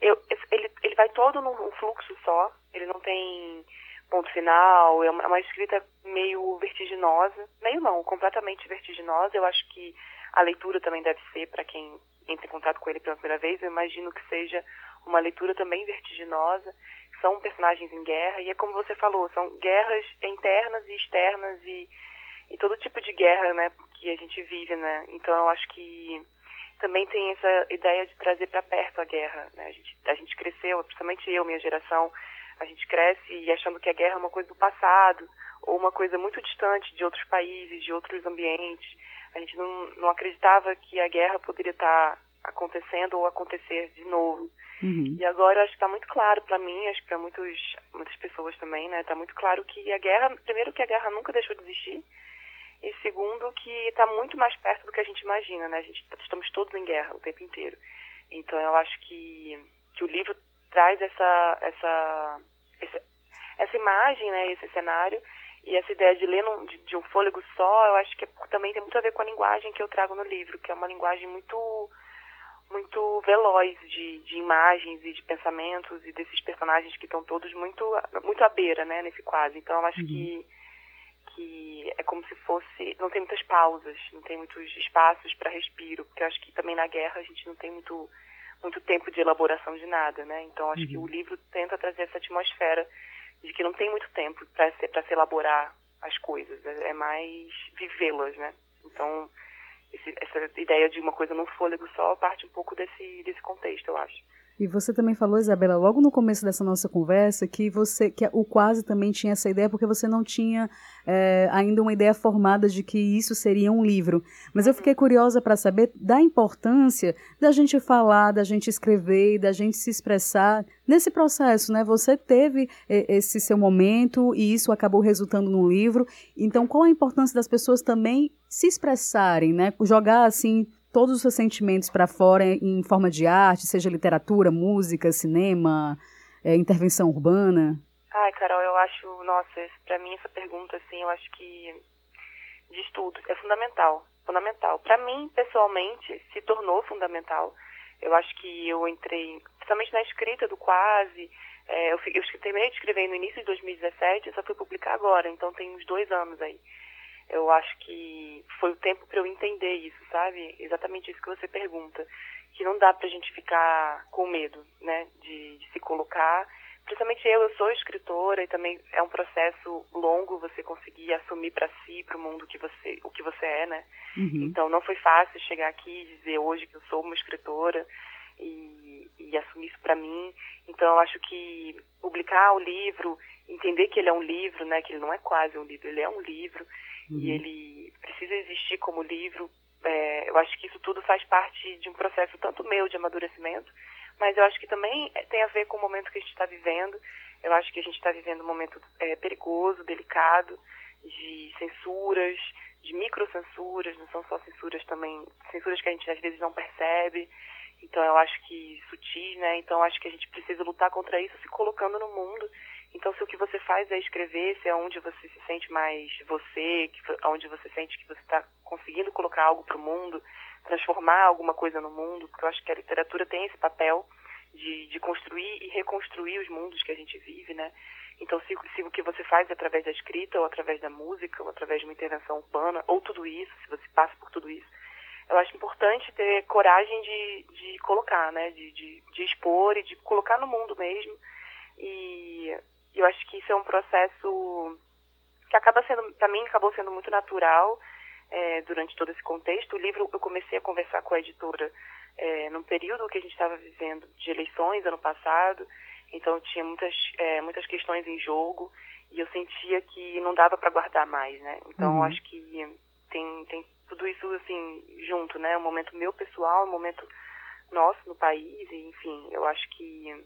eu, 0.00 0.16
ele, 0.52 0.70
ele 0.84 0.94
vai 0.94 1.08
todo 1.10 1.40
num 1.40 1.54
fluxo 1.72 2.14
só, 2.24 2.52
ele 2.72 2.86
não 2.86 3.00
tem 3.00 3.64
ponto 4.10 4.30
final, 4.32 5.04
é 5.04 5.10
uma, 5.10 5.22
é 5.22 5.26
uma 5.26 5.40
escrita 5.40 5.84
meio 6.04 6.56
vertiginosa, 6.58 7.48
meio 7.62 7.80
não, 7.80 8.02
completamente 8.02 8.66
vertiginosa. 8.68 9.36
Eu 9.36 9.44
acho 9.44 9.68
que 9.68 9.94
a 10.32 10.42
leitura 10.42 10.80
também 10.80 11.02
deve 11.02 11.20
ser 11.32 11.46
para 11.48 11.64
quem 11.64 11.98
entra 12.26 12.46
em 12.46 12.50
contato 12.50 12.78
com 12.78 12.90
ele 12.90 13.00
pela 13.00 13.16
primeira 13.16 13.40
vez, 13.40 13.60
eu 13.62 13.70
imagino 13.70 14.12
que 14.12 14.28
seja 14.28 14.62
uma 15.06 15.18
leitura 15.18 15.54
também 15.54 15.84
vertiginosa. 15.84 16.74
São 17.20 17.40
personagens 17.40 17.92
em 17.92 18.04
guerra, 18.04 18.40
e 18.42 18.50
é 18.50 18.54
como 18.54 18.74
você 18.74 18.94
falou, 18.94 19.28
são 19.30 19.50
guerras 19.58 20.04
internas 20.22 20.86
e 20.86 20.94
externas 20.94 21.60
e, 21.64 21.88
e 22.50 22.56
todo 22.58 22.76
tipo 22.76 23.00
de 23.00 23.12
guerra 23.12 23.52
né, 23.54 23.72
que 23.94 24.10
a 24.10 24.16
gente 24.16 24.40
vive. 24.42 24.76
Né? 24.76 25.04
Então 25.08 25.34
eu 25.34 25.48
acho 25.48 25.66
que 25.68 26.22
também 26.78 27.06
tem 27.06 27.32
essa 27.32 27.66
ideia 27.70 28.06
de 28.06 28.14
trazer 28.16 28.46
para 28.46 28.62
perto 28.62 29.00
a 29.00 29.04
guerra. 29.04 29.48
Né? 29.54 29.66
A, 29.66 29.72
gente, 29.72 29.96
a 30.06 30.14
gente 30.14 30.36
cresceu, 30.36 30.84
principalmente 30.84 31.30
eu, 31.30 31.44
minha 31.44 31.58
geração, 31.58 32.12
a 32.60 32.64
gente 32.64 32.86
cresce 32.86 33.50
achando 33.50 33.80
que 33.80 33.88
a 33.88 33.94
guerra 33.94 34.14
é 34.14 34.18
uma 34.18 34.30
coisa 34.30 34.48
do 34.48 34.54
passado, 34.54 35.28
ou 35.62 35.76
uma 35.76 35.92
coisa 35.92 36.16
muito 36.18 36.40
distante 36.42 36.94
de 36.94 37.04
outros 37.04 37.24
países, 37.24 37.84
de 37.84 37.92
outros 37.92 38.24
ambientes. 38.24 38.88
A 39.34 39.38
gente 39.40 39.56
não, 39.56 39.90
não 39.96 40.08
acreditava 40.08 40.74
que 40.76 40.98
a 41.00 41.08
guerra 41.08 41.38
poderia 41.38 41.72
estar 41.72 42.18
acontecendo 42.44 43.18
ou 43.18 43.26
acontecer 43.26 43.90
de 43.94 44.04
novo. 44.04 44.50
Uhum. 44.82 45.16
E 45.18 45.24
agora 45.24 45.62
acho 45.62 45.70
que 45.70 45.76
está 45.76 45.88
muito 45.88 46.06
claro 46.08 46.40
para 46.42 46.58
mim, 46.58 46.86
acho 46.86 47.02
que 47.02 47.08
para 47.08 47.18
muitas 47.18 48.16
pessoas 48.20 48.56
também, 48.58 48.88
né? 48.88 49.00
Está 49.00 49.14
muito 49.14 49.34
claro 49.34 49.64
que 49.64 49.92
a 49.92 49.98
guerra, 49.98 50.36
primeiro 50.44 50.72
que 50.72 50.82
a 50.82 50.86
guerra 50.86 51.10
nunca 51.10 51.32
deixou 51.32 51.56
de 51.56 51.62
existir 51.62 52.02
e 52.82 52.94
segundo 53.02 53.52
que 53.52 53.70
está 53.88 54.06
muito 54.06 54.36
mais 54.36 54.54
perto 54.56 54.86
do 54.86 54.92
que 54.92 55.00
a 55.00 55.04
gente 55.04 55.20
imagina, 55.22 55.68
né? 55.68 55.78
A 55.78 55.82
gente 55.82 56.04
estamos 56.20 56.48
todos 56.50 56.72
em 56.74 56.84
guerra 56.84 57.14
o 57.14 57.20
tempo 57.20 57.42
inteiro. 57.42 57.76
Então 58.30 58.58
eu 58.58 58.74
acho 58.76 58.98
que, 59.00 59.58
que 59.94 60.04
o 60.04 60.06
livro 60.06 60.36
traz 60.70 61.00
essa 61.00 61.58
essa 61.60 62.40
essa, 62.80 63.02
essa 63.58 63.76
imagem, 63.76 64.30
né? 64.30 64.52
Esse 64.52 64.68
cenário 64.70 65.20
e 65.64 65.76
essa 65.76 65.92
ideia 65.92 66.16
de 66.16 66.26
ler 66.26 66.42
num, 66.42 66.64
de, 66.66 66.78
de, 66.78 66.96
um 66.96 67.02
fôlego 67.02 67.42
só, 67.56 67.86
eu 67.88 67.96
acho 67.96 68.16
que 68.16 68.24
é, 68.24 68.28
também 68.50 68.72
tem 68.72 68.80
muito 68.80 68.96
a 68.96 69.02
ver 69.02 69.12
com 69.12 69.22
a 69.22 69.24
linguagem 69.24 69.72
que 69.72 69.82
eu 69.82 69.88
trago 69.88 70.14
no 70.14 70.22
livro, 70.22 70.58
que 70.58 70.70
é 70.70 70.74
uma 70.74 70.86
linguagem 70.86 71.26
muito 71.26 71.90
muito 72.70 73.22
veloz 73.22 73.78
de, 73.80 74.18
de 74.18 74.36
imagens 74.36 75.02
e 75.02 75.12
de 75.14 75.22
pensamentos 75.22 76.04
e 76.04 76.12
desses 76.12 76.40
personagens 76.42 76.94
que 76.98 77.06
estão 77.06 77.24
todos 77.24 77.52
muito 77.54 77.84
muito 78.24 78.42
à 78.44 78.48
beira, 78.48 78.84
né, 78.84 79.02
nesse 79.02 79.22
quase. 79.22 79.58
Então 79.58 79.80
eu 79.80 79.86
acho 79.86 80.00
uhum. 80.00 80.06
que 80.06 80.46
que 81.34 81.92
é 81.96 82.02
como 82.02 82.26
se 82.26 82.34
fosse 82.46 82.96
não 82.98 83.10
tem 83.10 83.20
muitas 83.20 83.42
pausas, 83.42 83.98
não 84.12 84.22
tem 84.22 84.36
muitos 84.36 84.76
espaços 84.76 85.34
para 85.34 85.50
respiro, 85.50 86.04
porque 86.04 86.22
eu 86.22 86.26
acho 86.26 86.40
que 86.40 86.52
também 86.52 86.76
na 86.76 86.86
guerra 86.86 87.20
a 87.20 87.24
gente 87.24 87.46
não 87.46 87.54
tem 87.54 87.70
muito 87.70 88.08
muito 88.62 88.80
tempo 88.80 89.10
de 89.10 89.20
elaboração 89.20 89.76
de 89.76 89.86
nada, 89.86 90.24
né? 90.24 90.42
Então 90.44 90.70
acho 90.70 90.82
uhum. 90.82 90.88
que 90.88 90.98
o 90.98 91.06
livro 91.06 91.36
tenta 91.52 91.78
trazer 91.78 92.02
essa 92.02 92.18
atmosfera 92.18 92.86
de 93.42 93.52
que 93.52 93.62
não 93.62 93.72
tem 93.72 93.90
muito 93.90 94.08
tempo 94.10 94.44
para 94.46 94.70
se, 94.72 94.88
se 94.88 95.12
elaborar 95.12 95.74
as 96.02 96.16
coisas, 96.18 96.64
é, 96.64 96.90
é 96.90 96.92
mais 96.92 97.48
vivê-las, 97.76 98.36
né? 98.36 98.54
Então, 98.84 99.30
esse, 99.92 100.14
essa 100.20 100.60
ideia 100.60 100.88
de 100.88 101.00
uma 101.00 101.12
coisa 101.12 101.34
num 101.34 101.46
fôlego 101.46 101.88
só 101.94 102.14
parte 102.16 102.46
um 102.46 102.50
pouco 102.50 102.74
desse, 102.74 103.22
desse 103.24 103.40
contexto, 103.42 103.88
eu 103.88 103.96
acho. 103.96 104.16
E 104.58 104.66
você 104.66 104.92
também 104.92 105.14
falou, 105.14 105.38
Isabela, 105.38 105.76
logo 105.76 106.00
no 106.00 106.10
começo 106.10 106.44
dessa 106.44 106.64
nossa 106.64 106.88
conversa, 106.88 107.46
que 107.46 107.70
você, 107.70 108.10
que 108.10 108.28
o 108.32 108.44
quase 108.44 108.82
também 108.82 109.12
tinha 109.12 109.32
essa 109.32 109.48
ideia 109.48 109.68
porque 109.68 109.86
você 109.86 110.08
não 110.08 110.24
tinha 110.24 110.68
é, 111.06 111.48
ainda 111.52 111.80
uma 111.80 111.92
ideia 111.92 112.12
formada 112.12 112.68
de 112.68 112.82
que 112.82 112.98
isso 112.98 113.34
seria 113.34 113.70
um 113.70 113.84
livro. 113.84 114.22
Mas 114.52 114.66
eu 114.66 114.74
fiquei 114.74 114.94
curiosa 114.94 115.40
para 115.40 115.56
saber 115.56 115.92
da 115.94 116.20
importância 116.20 117.14
da 117.40 117.52
gente 117.52 117.78
falar, 117.78 118.32
da 118.32 118.42
gente 118.42 118.68
escrever, 118.68 119.38
da 119.38 119.52
gente 119.52 119.76
se 119.76 119.90
expressar 119.90 120.66
nesse 120.86 121.10
processo, 121.10 121.72
né? 121.72 121.84
Você 121.84 122.16
teve 122.16 122.68
esse 122.88 123.38
seu 123.38 123.56
momento 123.56 124.34
e 124.34 124.52
isso 124.52 124.72
acabou 124.72 125.00
resultando 125.00 125.50
num 125.50 125.68
livro. 125.68 126.06
Então, 126.36 126.66
qual 126.66 126.82
a 126.82 126.90
importância 126.90 127.34
das 127.34 127.46
pessoas 127.46 127.80
também 127.80 128.32
se 128.48 128.66
expressarem, 128.66 129.52
né? 129.52 129.72
Jogar 129.82 130.24
assim 130.24 130.66
todos 130.92 131.16
os 131.16 131.22
seus 131.22 131.34
sentimentos 131.34 131.90
para 131.90 132.06
fora 132.06 132.44
em 132.44 132.82
forma 132.82 133.10
de 133.10 133.26
arte, 133.26 133.66
seja 133.66 133.90
literatura, 133.90 134.50
música, 134.50 135.12
cinema, 135.12 135.96
é, 136.44 136.54
intervenção 136.54 137.08
urbana? 137.08 137.78
Ai, 138.12 138.32
Carol, 138.32 138.60
eu 138.60 138.76
acho, 138.76 139.24
nossa, 139.24 139.68
para 139.86 139.98
mim 139.98 140.14
essa 140.14 140.28
pergunta, 140.28 140.76
assim, 140.76 141.02
eu 141.02 141.08
acho 141.08 141.30
que 141.32 141.74
de 142.70 142.80
estudo 142.80 143.20
é 143.28 143.34
fundamental, 143.36 144.06
fundamental. 144.24 144.78
Para 144.80 144.98
mim, 144.98 145.30
pessoalmente, 145.34 146.22
se 146.32 146.42
tornou 146.42 146.82
fundamental. 146.82 147.54
Eu 148.00 148.14
acho 148.14 148.34
que 148.36 148.68
eu 148.68 148.86
entrei, 148.86 149.40
principalmente 149.56 149.92
na 149.92 150.02
escrita 150.02 150.46
do 150.46 150.56
quase, 150.56 151.30
é, 151.66 151.92
eu, 151.92 152.00
eu 152.06 152.40
terminei 152.40 152.70
de 152.70 152.76
escrever 152.76 153.08
no 153.08 153.14
início 153.14 153.40
de 153.40 153.44
2017 153.44 154.28
e 154.28 154.32
só 154.32 154.42
fui 154.42 154.54
publicar 154.54 154.94
agora, 154.94 155.28
então 155.28 155.52
tem 155.52 155.74
uns 155.74 155.84
dois 155.86 156.10
anos 156.10 156.40
aí 156.40 156.58
eu 157.30 157.50
acho 157.50 157.78
que 157.78 158.44
foi 158.58 158.72
o 158.72 158.76
tempo 158.76 159.06
para 159.06 159.18
eu 159.18 159.26
entender 159.26 159.74
isso, 159.74 159.98
sabe? 160.10 160.56
Exatamente 160.58 161.10
isso 161.10 161.20
que 161.20 161.28
você 161.28 161.46
pergunta. 161.46 162.06
Que 162.54 162.64
não 162.64 162.78
dá 162.78 162.92
para 162.92 163.06
a 163.06 163.10
gente 163.10 163.32
ficar 163.32 164.06
com 164.10 164.26
medo, 164.26 164.64
né? 164.80 165.06
De, 165.20 165.58
de, 165.58 165.70
se 165.70 165.78
colocar. 165.78 166.48
Principalmente 166.84 167.28
eu, 167.28 167.42
eu 167.42 167.54
sou 167.56 167.70
escritora 167.70 168.42
e 168.42 168.48
também 168.48 168.80
é 168.92 169.02
um 169.02 169.08
processo 169.08 169.84
longo 169.92 170.38
você 170.38 170.62
conseguir 170.62 171.12
assumir 171.12 171.50
para 171.50 171.68
si, 171.84 172.02
para 172.04 172.16
o 172.16 172.20
mundo 172.20 172.46
que 172.46 172.56
você, 172.56 172.98
o 173.04 173.10
que 173.10 173.22
você 173.22 173.44
é, 173.44 173.66
né? 173.66 173.84
Uhum. 174.16 174.44
Então 174.44 174.68
não 174.70 174.80
foi 174.80 174.96
fácil 174.96 175.38
chegar 175.40 175.68
aqui 175.68 175.90
e 175.90 176.16
dizer 176.16 176.38
hoje 176.38 176.66
que 176.66 176.76
eu 176.76 176.82
sou 176.88 177.02
uma 177.02 177.14
escritora 177.14 177.86
e, 178.38 178.77
e 179.18 179.36
assumir 179.36 179.68
isso 179.68 179.80
para 179.80 179.94
mim. 179.94 180.34
Então 180.66 180.86
eu 180.88 180.98
acho 181.00 181.18
que 181.20 181.76
publicar 182.00 182.52
o 182.54 182.58
livro, 182.58 183.18
entender 183.48 183.88
que 183.88 184.00
ele 184.00 184.08
é 184.08 184.12
um 184.12 184.22
livro, 184.22 184.64
né? 184.64 184.82
Que 184.82 184.92
ele 184.92 185.00
não 185.00 185.12
é 185.12 185.18
quase 185.18 185.58
um 185.58 185.64
livro, 185.64 185.88
ele 185.88 186.00
é 186.00 186.08
um 186.08 186.20
livro 186.20 186.66
uhum. 187.10 187.18
e 187.18 187.30
ele 187.30 187.92
precisa 188.00 188.34
existir 188.34 188.78
como 188.78 189.02
livro. 189.02 189.50
É, 189.84 190.28
eu 190.28 190.36
acho 190.38 190.58
que 190.58 190.66
isso 190.66 190.78
tudo 190.80 191.00
faz 191.02 191.22
parte 191.24 191.76
de 191.76 191.88
um 191.88 191.92
processo 191.92 192.36
tanto 192.38 192.64
meu 192.64 192.88
de 192.88 192.96
amadurecimento, 192.96 193.72
mas 194.18 194.36
eu 194.36 194.44
acho 194.44 194.58
que 194.58 194.66
também 194.66 195.10
tem 195.30 195.42
a 195.42 195.48
ver 195.48 195.66
com 195.66 195.76
o 195.76 195.80
momento 195.80 196.10
que 196.10 196.18
a 196.18 196.20
gente 196.20 196.30
está 196.30 196.46
vivendo. 196.46 197.00
Eu 197.42 197.52
acho 197.52 197.72
que 197.72 197.80
a 197.80 197.82
gente 197.82 197.94
está 197.94 198.10
vivendo 198.10 198.42
um 198.42 198.46
momento 198.46 198.80
é, 198.98 199.14
perigoso, 199.16 199.84
delicado, 199.84 200.58
de 201.04 201.54
censuras, 201.58 202.36
de 202.82 202.92
microcensuras, 202.94 203.96
não 203.96 204.08
são 204.08 204.24
só 204.24 204.38
censuras 204.40 204.84
também, 204.86 205.24
censuras 205.50 205.80
que 205.80 205.88
a 205.88 205.92
gente 205.92 206.10
às 206.10 206.20
vezes 206.20 206.38
não 206.40 206.52
percebe. 206.52 207.28
Então 207.82 208.02
eu 208.02 208.16
acho 208.16 208.46
que 208.46 208.82
sutis, 208.90 209.38
né? 209.38 209.58
Então 209.58 209.82
acho 209.82 210.00
que 210.00 210.08
a 210.08 210.10
gente 210.10 210.28
precisa 210.28 210.62
lutar 210.62 210.90
contra 210.90 211.20
isso 211.20 211.36
se 211.38 211.48
colocando 211.48 211.98
no 211.98 212.08
mundo 212.14 212.48
então, 212.94 213.12
se 213.14 213.22
o 213.22 213.26
que 213.26 213.36
você 213.36 213.58
faz 213.60 213.90
é 213.90 213.98
escrever, 213.98 214.58
se 214.60 214.68
é 214.68 214.74
onde 214.74 214.98
você 215.00 215.28
se 215.28 215.40
sente 215.46 215.70
mais 215.70 216.10
você, 216.26 216.88
que, 216.88 217.00
onde 217.26 217.46
você 217.48 217.68
sente 217.70 217.98
que 217.98 218.06
você 218.06 218.20
está 218.20 218.42
conseguindo 218.64 219.12
colocar 219.12 219.44
algo 219.44 219.62
para 219.64 219.76
o 219.76 219.80
mundo, 219.80 220.22
transformar 220.64 221.24
alguma 221.24 221.54
coisa 221.54 221.80
no 221.80 221.90
mundo, 221.90 222.28
porque 222.28 222.44
eu 222.44 222.48
acho 222.48 222.64
que 222.64 222.72
a 222.72 222.76
literatura 222.76 223.26
tem 223.26 223.44
esse 223.44 223.58
papel 223.58 224.06
de, 224.54 224.86
de 224.86 224.98
construir 225.00 225.62
e 225.62 225.68
reconstruir 225.68 226.38
os 226.38 226.48
mundos 226.48 226.82
que 226.82 226.92
a 226.92 226.94
gente 226.94 227.18
vive, 227.18 227.52
né? 227.54 227.70
Então, 228.20 228.40
se, 228.40 228.56
se 228.74 228.82
o 228.82 228.90
que 228.90 229.02
você 229.02 229.22
faz 229.24 229.48
é 229.48 229.52
através 229.52 229.84
da 229.84 229.92
escrita, 229.92 230.40
ou 230.40 230.46
através 230.46 230.80
da 230.80 230.90
música, 230.90 231.42
ou 231.42 231.50
através 231.50 231.80
de 231.80 231.86
uma 231.86 231.92
intervenção 231.92 232.38
urbana, 232.38 232.82
ou 232.88 233.00
tudo 233.00 233.24
isso, 233.24 233.52
se 233.62 233.68
você 233.68 233.86
passa 233.94 234.14
por 234.16 234.30
tudo 234.30 234.50
isso, 234.50 234.66
eu 235.28 235.36
acho 235.38 235.54
importante 235.54 236.10
ter 236.12 236.44
coragem 236.46 237.02
de, 237.02 237.46
de 237.52 237.78
colocar, 237.80 238.32
né? 238.32 238.50
De, 238.50 238.72
de, 238.72 239.02
de 239.12 239.22
expor 239.24 239.76
e 239.76 239.82
de 239.82 239.96
colocar 239.96 240.38
no 240.38 240.46
mundo 240.46 240.74
mesmo. 240.76 241.14
E 241.78 242.56
eu 242.94 243.04
acho 243.06 243.26
que 243.28 243.38
isso 243.38 243.52
é 243.52 243.56
um 243.56 243.64
processo 243.64 244.78
que 245.48 245.56
acaba 245.56 245.82
sendo, 245.86 246.02
para 246.14 246.28
mim, 246.28 246.40
acabou 246.46 246.72
sendo 246.74 246.90
muito 246.90 247.10
natural 247.10 247.78
é, 248.30 248.62
durante 248.62 248.96
todo 248.96 249.10
esse 249.10 249.22
contexto. 249.22 249.76
O 249.76 249.78
livro, 249.78 250.08
eu 250.12 250.20
comecei 250.20 250.58
a 250.58 250.62
conversar 250.62 251.02
com 251.02 251.14
a 251.14 251.18
editora 251.20 251.70
é, 252.16 252.50
num 252.50 252.62
período 252.62 253.08
que 253.08 253.18
a 253.18 253.20
gente 253.20 253.32
estava 253.32 253.56
vivendo 253.56 254.06
de 254.16 254.30
eleições 254.30 254.84
ano 254.84 254.98
passado, 254.98 255.66
então 256.12 256.40
tinha 256.40 256.64
muitas, 256.64 256.94
é, 257.18 257.40
muitas 257.40 257.66
questões 257.66 258.06
em 258.06 258.18
jogo 258.18 258.72
e 259.10 259.20
eu 259.20 259.26
sentia 259.28 259.80
que 259.80 260.20
não 260.20 260.34
dava 260.34 260.58
para 260.58 260.70
guardar 260.70 261.06
mais, 261.06 261.40
né? 261.40 261.60
Então 261.68 261.96
uhum. 261.96 262.02
acho 262.02 262.22
que 262.24 262.78
tem, 263.10 263.44
tem 263.46 263.64
tudo 263.88 264.06
isso 264.06 264.26
assim 264.34 264.84
junto, 265.06 265.38
né? 265.38 265.56
Um 265.56 265.62
momento 265.62 265.96
meu 265.96 266.12
pessoal, 266.12 266.66
um 266.66 266.70
momento 266.70 267.06
nosso 267.70 268.00
no 268.06 268.14
país, 268.14 268.70
e, 268.70 268.88
enfim, 268.88 269.28
eu 269.30 269.44
acho 269.46 269.68
que 269.70 270.24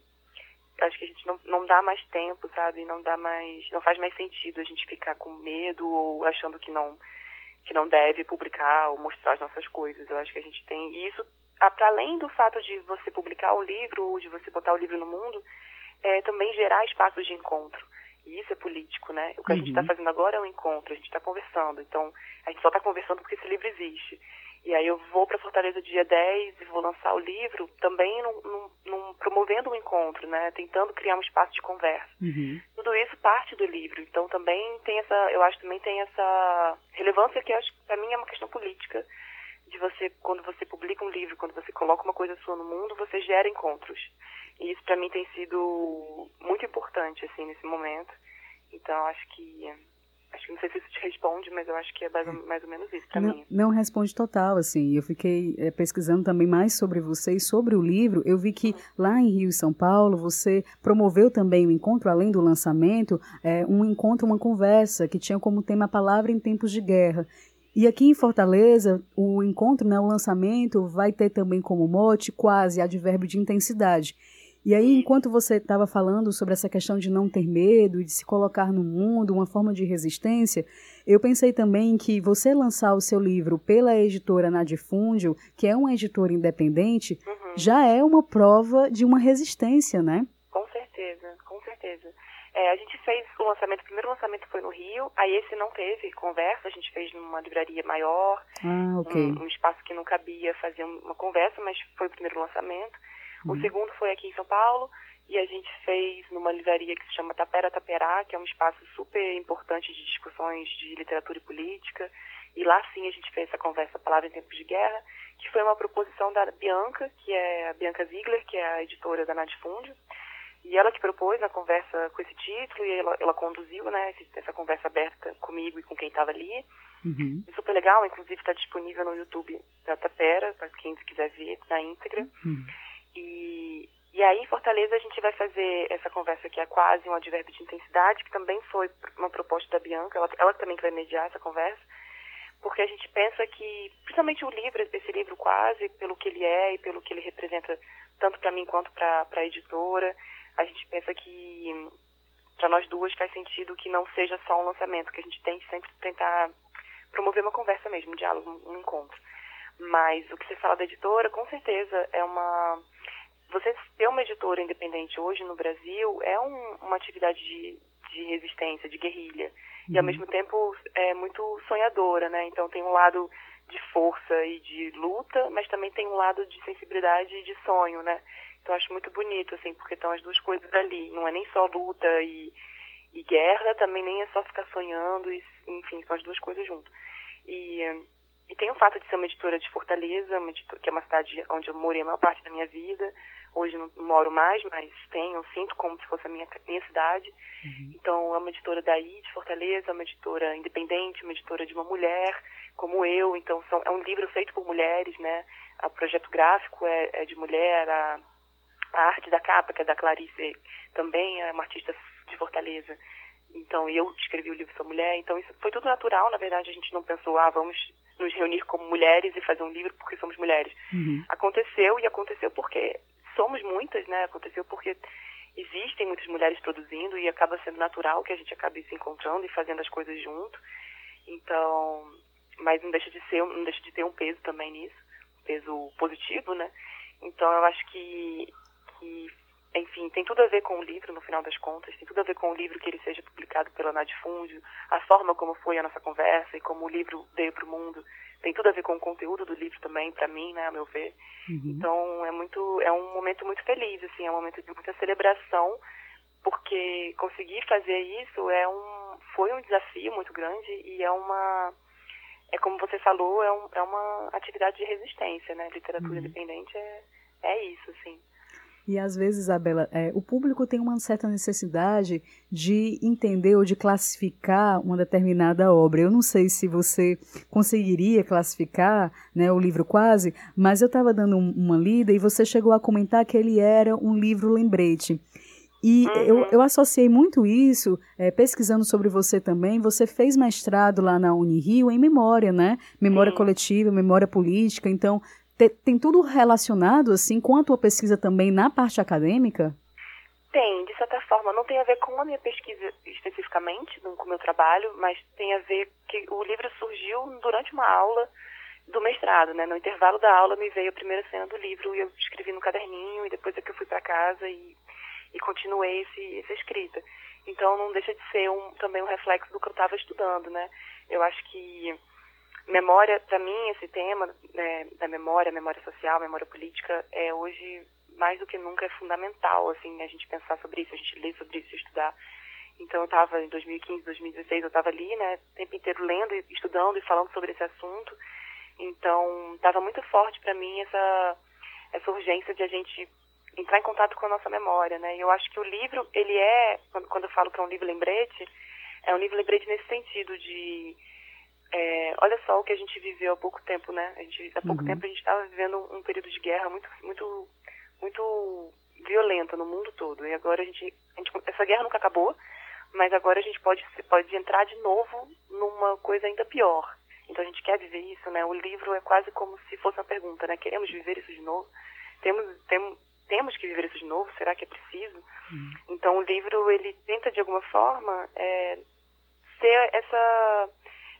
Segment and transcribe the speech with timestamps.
[0.80, 2.84] acho que a gente não, não dá mais tempo, sabe?
[2.84, 6.70] Não dá mais, não faz mais sentido a gente ficar com medo ou achando que
[6.70, 6.98] não
[7.64, 10.08] que não deve publicar ou mostrar as nossas coisas.
[10.10, 11.24] Eu acho que a gente tem e isso
[11.70, 14.98] para além do fato de você publicar o livro ou de você botar o livro
[14.98, 15.44] no mundo,
[16.02, 17.86] é também gerar espaços de encontro.
[18.26, 19.34] E isso é político, né?
[19.38, 19.56] O que uhum.
[19.56, 19.86] a gente está uhum.
[19.86, 21.80] fazendo agora é um encontro, a gente está conversando.
[21.80, 22.12] Então,
[22.46, 24.20] a gente só está conversando porque esse livro existe.
[24.64, 28.40] E aí eu vou para Fortaleza dia 10 e vou lançar o livro também num,
[28.42, 30.52] num, num, promovendo um encontro, né?
[30.52, 32.08] Tentando criar um espaço de conversa.
[32.20, 32.60] Uhum.
[32.76, 34.00] Tudo isso parte do livro.
[34.00, 38.16] Então também tem essa, eu acho também tem essa relevância que acho para mim é
[38.16, 39.04] uma questão política
[39.66, 42.94] de você quando você publica um livro, quando você coloca uma coisa sua no mundo,
[42.94, 43.98] você gera encontros.
[44.60, 48.12] E isso para mim tem sido muito importante assim nesse momento.
[48.72, 49.70] Então acho que
[50.32, 52.46] Acho que não sei se isso te responde, mas eu acho que é mais ou,
[52.46, 53.44] mais ou menos isso para mim.
[53.50, 54.96] Não responde total, assim.
[54.96, 58.22] Eu fiquei é, pesquisando também mais sobre você e sobre o livro.
[58.24, 58.74] Eu vi que uhum.
[58.96, 63.20] lá em Rio e São Paulo você promoveu também o um encontro, além do lançamento,
[63.44, 67.26] é, um encontro, uma conversa que tinha como tema a palavra em tempos de guerra.
[67.76, 72.80] E aqui em Fortaleza, o encontro, né, o lançamento, vai ter também como mote quase
[72.80, 74.14] advérbio de intensidade.
[74.64, 78.24] E aí, enquanto você estava falando sobre essa questão de não ter medo, de se
[78.24, 80.64] colocar no mundo, uma forma de resistência,
[81.04, 85.92] Eu pensei também que você lançar o seu livro pela editora Nadifúndio, que é uma
[85.92, 87.56] editora independente, uhum.
[87.56, 90.24] já é uma prova de uma resistência, né?
[90.48, 92.08] Com certeza, com certeza.
[92.54, 95.70] É, a gente fez o lançamento, o primeiro lançamento foi no Rio, aí esse não
[95.70, 99.32] teve conversa, a gente fez numa livraria maior, ah, okay.
[99.32, 102.96] um, um, espaço que não cabia fazer uma conversa, mas foi o primeiro lançamento.
[103.44, 103.52] Uhum.
[103.52, 104.90] O segundo foi aqui em São Paulo,
[105.28, 108.84] e a gente fez numa livraria que se chama Tapera Taperá, que é um espaço
[108.94, 112.10] super importante de discussões de literatura e política.
[112.54, 115.02] E lá sim a gente fez essa conversa Palavra em Tempos de Guerra,
[115.38, 119.24] que foi uma proposição da Bianca, que é a Bianca Ziegler, que é a editora
[119.24, 119.94] da Nadifúndio.
[120.64, 124.52] E ela que propôs a conversa com esse título, e ela, ela conduziu né, essa
[124.52, 126.64] conversa aberta comigo e com quem estava ali.
[127.04, 127.42] Uhum.
[127.48, 131.80] É super legal, inclusive está disponível no YouTube da Tapera, para quem quiser ver na
[131.80, 132.28] íntegra.
[132.44, 132.64] Uhum.
[133.14, 137.14] E, e aí, em Fortaleza, a gente vai fazer essa conversa que é quase um
[137.14, 141.26] advérbio de intensidade, que também foi uma proposta da Bianca, ela, ela também vai mediar
[141.26, 141.80] essa conversa,
[142.60, 146.74] porque a gente pensa que, principalmente o livro, esse livro quase, pelo que ele é
[146.74, 147.78] e pelo que ele representa,
[148.18, 150.14] tanto para mim quanto para a editora,
[150.56, 151.90] a gente pensa que
[152.56, 155.58] para nós duas faz sentido que não seja só um lançamento, que a gente tem
[155.58, 156.50] que sempre tentar
[157.10, 159.18] promover uma conversa mesmo, um diálogo, um encontro.
[159.90, 162.82] Mas o que você fala da editora, com certeza é uma
[163.52, 167.78] você ter uma editora independente hoje no Brasil é um, uma atividade de,
[168.10, 169.46] de, resistência, de guerrilha.
[169.88, 169.94] Uhum.
[169.94, 170.06] E ao uhum.
[170.06, 172.46] mesmo tempo é muito sonhadora, né?
[172.46, 173.30] Então tem um lado
[173.68, 178.02] de força e de luta, mas também tem um lado de sensibilidade e de sonho,
[178.02, 178.20] né?
[178.62, 181.10] Então acho muito bonito, assim, porque estão as duas coisas ali.
[181.10, 182.52] Não é nem só luta e,
[183.12, 186.92] e guerra, também nem é só ficar sonhando, e, enfim, são as duas coisas juntas.
[187.46, 187.82] E
[188.52, 191.42] e tem o fato de ser uma editora de Fortaleza, editora, que é uma cidade
[191.48, 193.10] onde eu morei a maior parte da minha vida.
[193.54, 197.32] Hoje não moro mais, mas tenho, sinto como se fosse a minha, minha cidade.
[197.64, 197.92] Uhum.
[197.94, 201.84] Então, é uma editora daí, de Fortaleza, é uma editora independente, uma editora de uma
[201.84, 202.38] mulher,
[202.76, 203.34] como eu.
[203.36, 205.46] Então, são, é um livro feito por mulheres, né?
[205.82, 208.20] O projeto gráfico é, é de mulher, a,
[208.92, 210.52] a arte da capa, que é da Clarice,
[210.92, 211.94] também é uma artista
[212.28, 212.98] de Fortaleza.
[213.54, 216.72] Então, eu escrevi o livro Sou Mulher, então isso foi tudo natural, na verdade, a
[216.72, 217.76] gente não pensou, ah, vamos
[218.22, 220.72] nos reunir como mulheres e fazer um livro porque somos mulheres.
[220.92, 221.24] Uhum.
[221.28, 222.98] Aconteceu e aconteceu porque
[223.36, 224.24] somos muitas, né?
[224.24, 224.96] Aconteceu porque
[225.56, 229.50] existem muitas mulheres produzindo e acaba sendo natural que a gente acabe se encontrando e
[229.50, 230.58] fazendo as coisas junto.
[231.26, 232.10] Então,
[232.58, 234.96] mas não deixa de ser, não deixa de ter um peso também nisso,
[235.40, 236.70] um peso positivo, né?
[237.20, 238.52] Então eu acho que,
[238.98, 239.26] que
[239.74, 242.24] enfim, tem tudo a ver com o livro, no final das contas, tem tudo a
[242.24, 245.82] ver com o livro que ele seja publicado pela Nadifúndio, a forma como foi a
[245.82, 248.04] nossa conversa e como o livro veio para o mundo,
[248.42, 250.84] tem tudo a ver com o conteúdo do livro também, para mim, né, a meu
[250.86, 251.14] ver.
[251.48, 251.76] Uhum.
[251.76, 255.78] Então, é muito, é um momento muito feliz, assim, é um momento de muita celebração,
[256.42, 261.72] porque conseguir fazer isso é um, foi um desafio muito grande e é uma,
[262.52, 266.18] é como você falou, é, um, é uma atividade de resistência, né, literatura uhum.
[266.18, 267.02] independente é,
[267.42, 268.20] é isso, assim.
[268.86, 272.20] E às vezes, Isabela, é, o público tem uma certa necessidade
[272.50, 276.00] de entender ou de classificar uma determinada obra.
[276.00, 277.16] Eu não sei se você
[277.48, 282.44] conseguiria classificar né, o livro quase, mas eu estava dando um, uma lida e você
[282.44, 285.20] chegou a comentar que ele era um livro lembrete.
[285.82, 286.22] E uhum.
[286.22, 289.80] eu, eu associei muito isso, é, pesquisando sobre você também.
[289.80, 292.78] Você fez mestrado lá na Unirio em memória, né?
[293.00, 294.88] Memória coletiva, memória política.
[294.88, 295.20] Então,
[295.68, 299.74] tem tudo relacionado, assim, com a tua pesquisa também na parte acadêmica?
[300.52, 301.52] Tem, de certa forma.
[301.52, 305.54] Não tem a ver com a minha pesquisa especificamente, com o meu trabalho, mas tem
[305.54, 308.28] a ver que o livro surgiu durante uma aula
[308.88, 309.64] do mestrado, né?
[309.66, 312.60] No intervalo da aula me veio a primeira cena do livro e eu escrevi no
[312.60, 314.76] caderninho e depois é que eu fui para casa e,
[315.32, 317.02] e continuei esse, essa escrita.
[317.46, 320.68] Então não deixa de ser um, também um reflexo do que eu estava estudando, né?
[321.08, 321.98] Eu acho que
[322.68, 328.38] Memória, para mim, esse tema né, da memória, memória social, memória política, é hoje mais
[328.38, 331.58] do que nunca é fundamental, assim, a gente pensar sobre isso, a gente ler sobre
[331.58, 332.14] isso, estudar.
[332.78, 336.98] Então, eu estava em 2015, 2016, eu estava ali, né, o tempo inteiro lendo, estudando
[336.98, 338.16] e falando sobre esse assunto.
[338.78, 341.36] Então, estava muito forte para mim essa
[341.92, 343.08] essa urgência de a gente
[343.56, 345.16] entrar em contato com a nossa memória, né?
[345.16, 347.86] E eu acho que o livro, ele é, quando, eu falo que é um livro
[347.86, 348.48] lembrete,
[349.04, 350.96] é um livro lembrete nesse sentido de
[351.72, 354.12] é, olha só o que a gente viveu há pouco tempo, né?
[354.16, 354.88] A gente, há pouco uhum.
[354.88, 357.48] tempo a gente estava vivendo um período de guerra muito, muito,
[358.00, 358.72] muito
[359.06, 360.26] violento no mundo todo.
[360.26, 362.36] E agora a gente, a gente, essa guerra nunca acabou,
[362.92, 366.94] mas agora a gente pode, pode entrar de novo numa coisa ainda pior.
[367.28, 368.44] Então a gente quer viver isso, né?
[368.44, 370.58] O livro é quase como se fosse uma pergunta, né?
[370.58, 371.66] Queremos viver isso de novo?
[372.20, 372.98] Temos, tem,
[373.28, 374.30] temos que viver isso de novo?
[374.36, 375.16] Será que é preciso?
[375.50, 375.72] Uhum.
[375.88, 378.78] Então o livro ele tenta de alguma forma é,
[379.58, 380.68] ser essa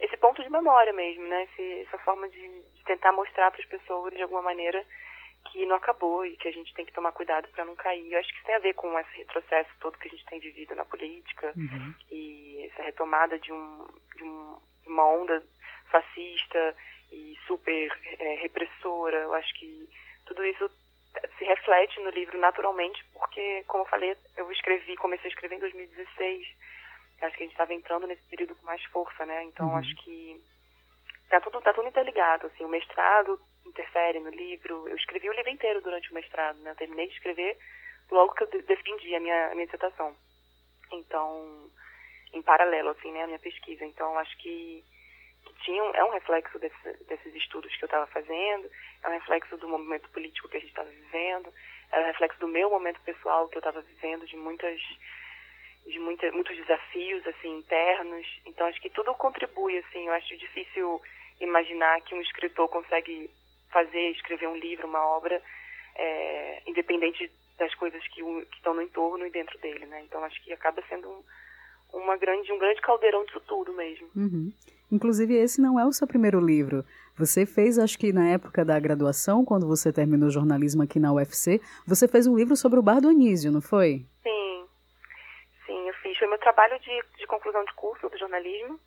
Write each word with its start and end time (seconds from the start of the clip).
esse 0.03 0.17
ponto 0.17 0.43
de 0.43 0.51
memória 0.51 0.93
mesmo, 0.93 1.27
né? 1.27 1.45
Esse, 1.45 1.81
essa 1.83 1.99
forma 1.99 2.29
de, 2.29 2.41
de 2.41 2.85
tentar 2.85 3.13
mostrar 3.13 3.51
para 3.51 3.61
as 3.61 3.69
pessoas 3.69 4.13
de 4.13 4.23
alguma 4.23 4.43
maneira 4.43 4.85
que 5.51 5.65
não 5.67 5.77
acabou 5.77 6.25
e 6.27 6.37
que 6.37 6.49
a 6.49 6.53
gente 6.53 6.73
tem 6.75 6.85
que 6.85 6.93
tomar 6.93 7.13
cuidado 7.13 7.49
para 7.49 7.65
não 7.65 7.75
cair. 7.75 8.13
Eu 8.13 8.19
acho 8.19 8.29
que 8.29 8.37
isso 8.37 8.47
tem 8.47 8.55
a 8.55 8.61
ver 8.61 8.75
com 8.75 8.99
esse 8.99 9.19
retrocesso 9.19 9.71
todo 9.81 9.99
que 9.99 10.09
a 10.09 10.11
gente 10.11 10.25
tem 10.27 10.41
vivido 10.41 10.75
na 10.75 10.85
política 10.85 11.53
uhum. 11.57 11.95
e 12.11 12.69
essa 12.71 12.83
retomada 12.83 13.39
de, 13.39 13.53
um, 13.53 13.87
de 14.17 14.25
um, 14.25 14.57
uma 14.87 15.07
onda 15.07 15.43
fascista 15.91 16.77
e 17.11 17.37
super 17.47 17.93
é, 18.19 18.35
repressora. 18.37 19.19
Eu 19.19 19.35
acho 19.35 19.53
que 19.55 19.89
tudo 20.27 20.45
isso 20.45 20.71
se 21.39 21.45
reflete 21.45 22.01
no 22.01 22.11
livro 22.11 22.39
naturalmente, 22.39 23.05
porque, 23.13 23.65
como 23.67 23.85
eu 23.85 23.89
falei, 23.89 24.17
eu 24.37 24.51
escrevi, 24.51 24.97
comecei 24.97 25.31
a 25.31 25.33
escrever 25.33 25.57
em 25.57 25.61
2016. 25.61 26.47
Acho 27.27 27.37
que 27.37 27.43
a 27.43 27.47
gente 27.47 27.55
estava 27.55 27.75
entrando 27.75 28.07
nesse 28.07 28.23
período 28.29 28.57
com 28.57 28.67
mais 28.67 28.83
força, 28.87 29.25
né? 29.25 29.45
Então, 29.45 29.69
uhum. 29.69 29.77
acho 29.77 29.95
que 29.97 30.41
tá 31.29 31.41
tudo, 31.41 31.61
tá 31.61 31.73
tudo 31.73 31.89
interligado, 31.89 32.47
assim. 32.47 32.65
O 32.65 32.69
mestrado 32.69 33.41
interfere 33.65 34.19
no 34.21 34.31
livro. 34.31 34.89
Eu 34.89 34.97
escrevi 34.97 35.29
o 35.31 35.33
livro 35.33 35.51
inteiro 35.51 35.81
durante 35.81 36.11
o 36.11 36.15
mestrado, 36.15 36.59
né? 36.59 36.71
Eu 36.71 36.77
terminei 36.77 37.07
de 37.07 37.15
escrever 37.15 37.57
logo 38.11 38.35
que 38.35 38.45
eu 38.45 38.63
defendi 38.65 39.15
a 39.15 39.21
minha, 39.21 39.47
a 39.51 39.55
minha 39.55 39.67
dissertação. 39.67 40.15
Então, 40.93 41.71
em 42.33 42.43
paralelo, 42.43 42.91
assim, 42.91 43.13
né? 43.13 43.23
A 43.23 43.27
minha 43.27 43.39
pesquisa. 43.39 43.85
Então, 43.85 44.19
acho 44.19 44.37
que 44.39 44.85
tinha, 45.65 45.83
é 45.95 46.05
um 46.05 46.11
reflexo 46.11 46.59
desse, 46.59 47.05
desses 47.05 47.35
estudos 47.35 47.75
que 47.77 47.85
eu 47.85 47.87
estava 47.87 48.07
fazendo, 48.09 48.71
é 49.03 49.09
um 49.09 49.13
reflexo 49.13 49.57
do 49.57 49.69
momento 49.69 50.09
político 50.11 50.49
que 50.49 50.57
a 50.57 50.61
gente 50.61 50.71
estava 50.71 50.89
vivendo, 50.89 51.53
é 51.93 52.01
um 52.01 52.07
reflexo 52.07 52.39
do 52.41 52.49
meu 52.49 52.71
momento 52.71 53.01
pessoal 53.03 53.49
que 53.49 53.57
eu 53.57 53.61
estava 53.61 53.81
vivendo, 53.81 54.27
de 54.27 54.37
muitas 54.37 54.81
de 55.87 55.99
muita, 55.99 56.31
muitos 56.33 56.57
desafios 56.57 57.27
assim 57.27 57.59
internos. 57.59 58.27
Então 58.47 58.67
acho 58.67 58.81
que 58.81 58.91
tudo 58.91 59.15
contribui 59.15 59.79
assim. 59.79 60.07
Eu 60.07 60.15
acho 60.15 60.37
difícil 60.37 61.01
imaginar 61.41 62.01
que 62.03 62.15
um 62.15 62.21
escritor 62.21 62.69
consegue 62.69 63.31
fazer, 63.71 64.11
escrever 64.11 64.49
um 64.49 64.57
livro, 64.57 64.87
uma 64.87 65.05
obra, 65.07 65.43
é, 65.97 66.63
independente 66.67 67.31
das 67.59 67.75
coisas 67.75 68.01
que, 68.09 68.23
que, 68.23 68.57
estão 68.57 68.75
no 68.75 68.83
entorno 68.83 69.27
e 69.27 69.31
dentro 69.31 69.59
dele, 69.59 69.87
né? 69.87 70.03
Então 70.03 70.23
acho 70.25 70.43
que 70.43 70.53
acaba 70.53 70.83
sendo 70.89 71.09
um, 71.09 71.99
uma 71.99 72.17
grande, 72.17 72.53
um 72.53 72.59
grande 72.59 72.81
caldeirão 72.81 73.25
disso 73.25 73.41
tudo 73.47 73.73
mesmo. 73.73 74.09
Uhum. 74.15 74.53
Inclusive, 74.91 75.35
esse 75.35 75.61
não 75.61 75.81
é 75.81 75.87
o 75.87 75.93
seu 75.93 76.07
primeiro 76.07 76.39
livro. 76.39 76.85
Você 77.17 77.47
fez, 77.47 77.79
acho 77.79 77.99
que 77.99 78.13
na 78.13 78.29
época 78.29 78.65
da 78.65 78.79
graduação, 78.79 79.45
quando 79.45 79.67
você 79.67 79.93
terminou 79.93 80.29
jornalismo 80.29 80.83
aqui 80.83 80.99
na 80.99 81.13
UFC, 81.13 81.61
você 81.87 82.07
fez 82.07 82.27
um 82.27 82.37
livro 82.37 82.57
sobre 82.57 82.79
o 82.79 82.83
Bar 82.83 83.01
do 83.01 83.09
Anísio, 83.09 83.51
não 83.51 83.63
foi? 83.63 84.05
Sim, 84.23 84.42
fiz. 86.13 86.19
Foi 86.19 86.29
meu 86.29 86.39
trabalho 86.39 86.79
de, 86.81 87.03
de 87.19 87.27
conclusão 87.27 87.65
de 87.65 87.73
curso 87.75 88.09
do 88.09 88.19
jornalismo. 88.19 88.79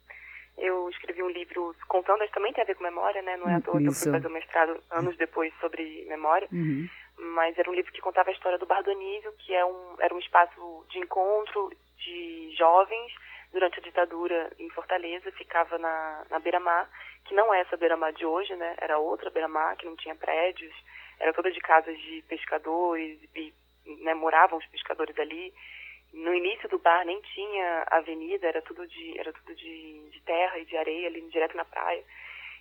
Eu 0.57 0.89
escrevi 0.89 1.21
um 1.21 1.29
livro 1.29 1.75
contando, 1.87 2.23
isso 2.23 2.33
também 2.33 2.53
tem 2.53 2.63
a 2.63 2.67
ver 2.67 2.75
com 2.75 2.83
memória, 2.83 3.21
né? 3.21 3.35
Não 3.35 3.49
é 3.49 3.55
à 3.55 3.61
toa 3.61 3.79
que 3.79 3.87
eu 3.87 3.91
fui 3.91 4.11
fazer 4.11 4.27
o 4.27 4.31
mestrado 4.31 4.81
anos 4.89 5.17
depois 5.17 5.53
sobre 5.59 6.05
memória. 6.07 6.47
Uhum. 6.51 6.87
Mas 7.17 7.57
era 7.57 7.69
um 7.69 7.73
livro 7.73 7.91
que 7.91 8.01
contava 8.01 8.29
a 8.29 8.33
história 8.33 8.57
do 8.57 8.65
Bar 8.65 8.81
do 8.81 8.91
Anísio, 8.91 9.33
que 9.39 9.53
é 9.53 9.65
um, 9.65 9.95
era 9.99 10.13
um 10.13 10.19
espaço 10.19 10.85
de 10.89 10.99
encontro 10.99 11.71
de 11.97 12.55
jovens 12.57 13.11
durante 13.51 13.79
a 13.79 13.83
ditadura 13.83 14.51
em 14.59 14.69
Fortaleza, 14.69 15.31
ficava 15.31 15.77
na, 15.77 16.25
na 16.29 16.39
beira-mar, 16.39 16.89
que 17.25 17.33
não 17.33 17.53
é 17.53 17.61
essa 17.61 17.77
beira-mar 17.77 18.13
de 18.13 18.25
hoje, 18.25 18.55
né? 18.55 18.75
Era 18.79 18.97
outra 18.97 19.29
beira-mar, 19.29 19.75
que 19.75 19.85
não 19.85 19.95
tinha 19.95 20.15
prédios, 20.15 20.73
era 21.19 21.33
toda 21.33 21.51
de 21.51 21.59
casas 21.59 21.97
de 21.99 22.21
pescadores, 22.27 23.17
e 23.35 23.53
né, 24.01 24.13
moravam 24.13 24.57
os 24.57 24.65
pescadores 24.67 25.17
ali. 25.19 25.53
No 26.15 26.33
início 26.33 26.67
do 26.69 26.79
bar 26.79 27.05
nem 27.05 27.19
tinha 27.21 27.85
avenida, 27.91 28.47
era 28.47 28.61
tudo 28.61 28.87
de, 28.87 29.19
era 29.19 29.33
tudo 29.33 29.53
de, 29.53 30.09
de 30.09 30.21
terra 30.21 30.57
e 30.57 30.65
de 30.65 30.77
areia 30.77 31.07
ali, 31.07 31.21
direto 31.29 31.57
na 31.57 31.65
praia. 31.65 32.03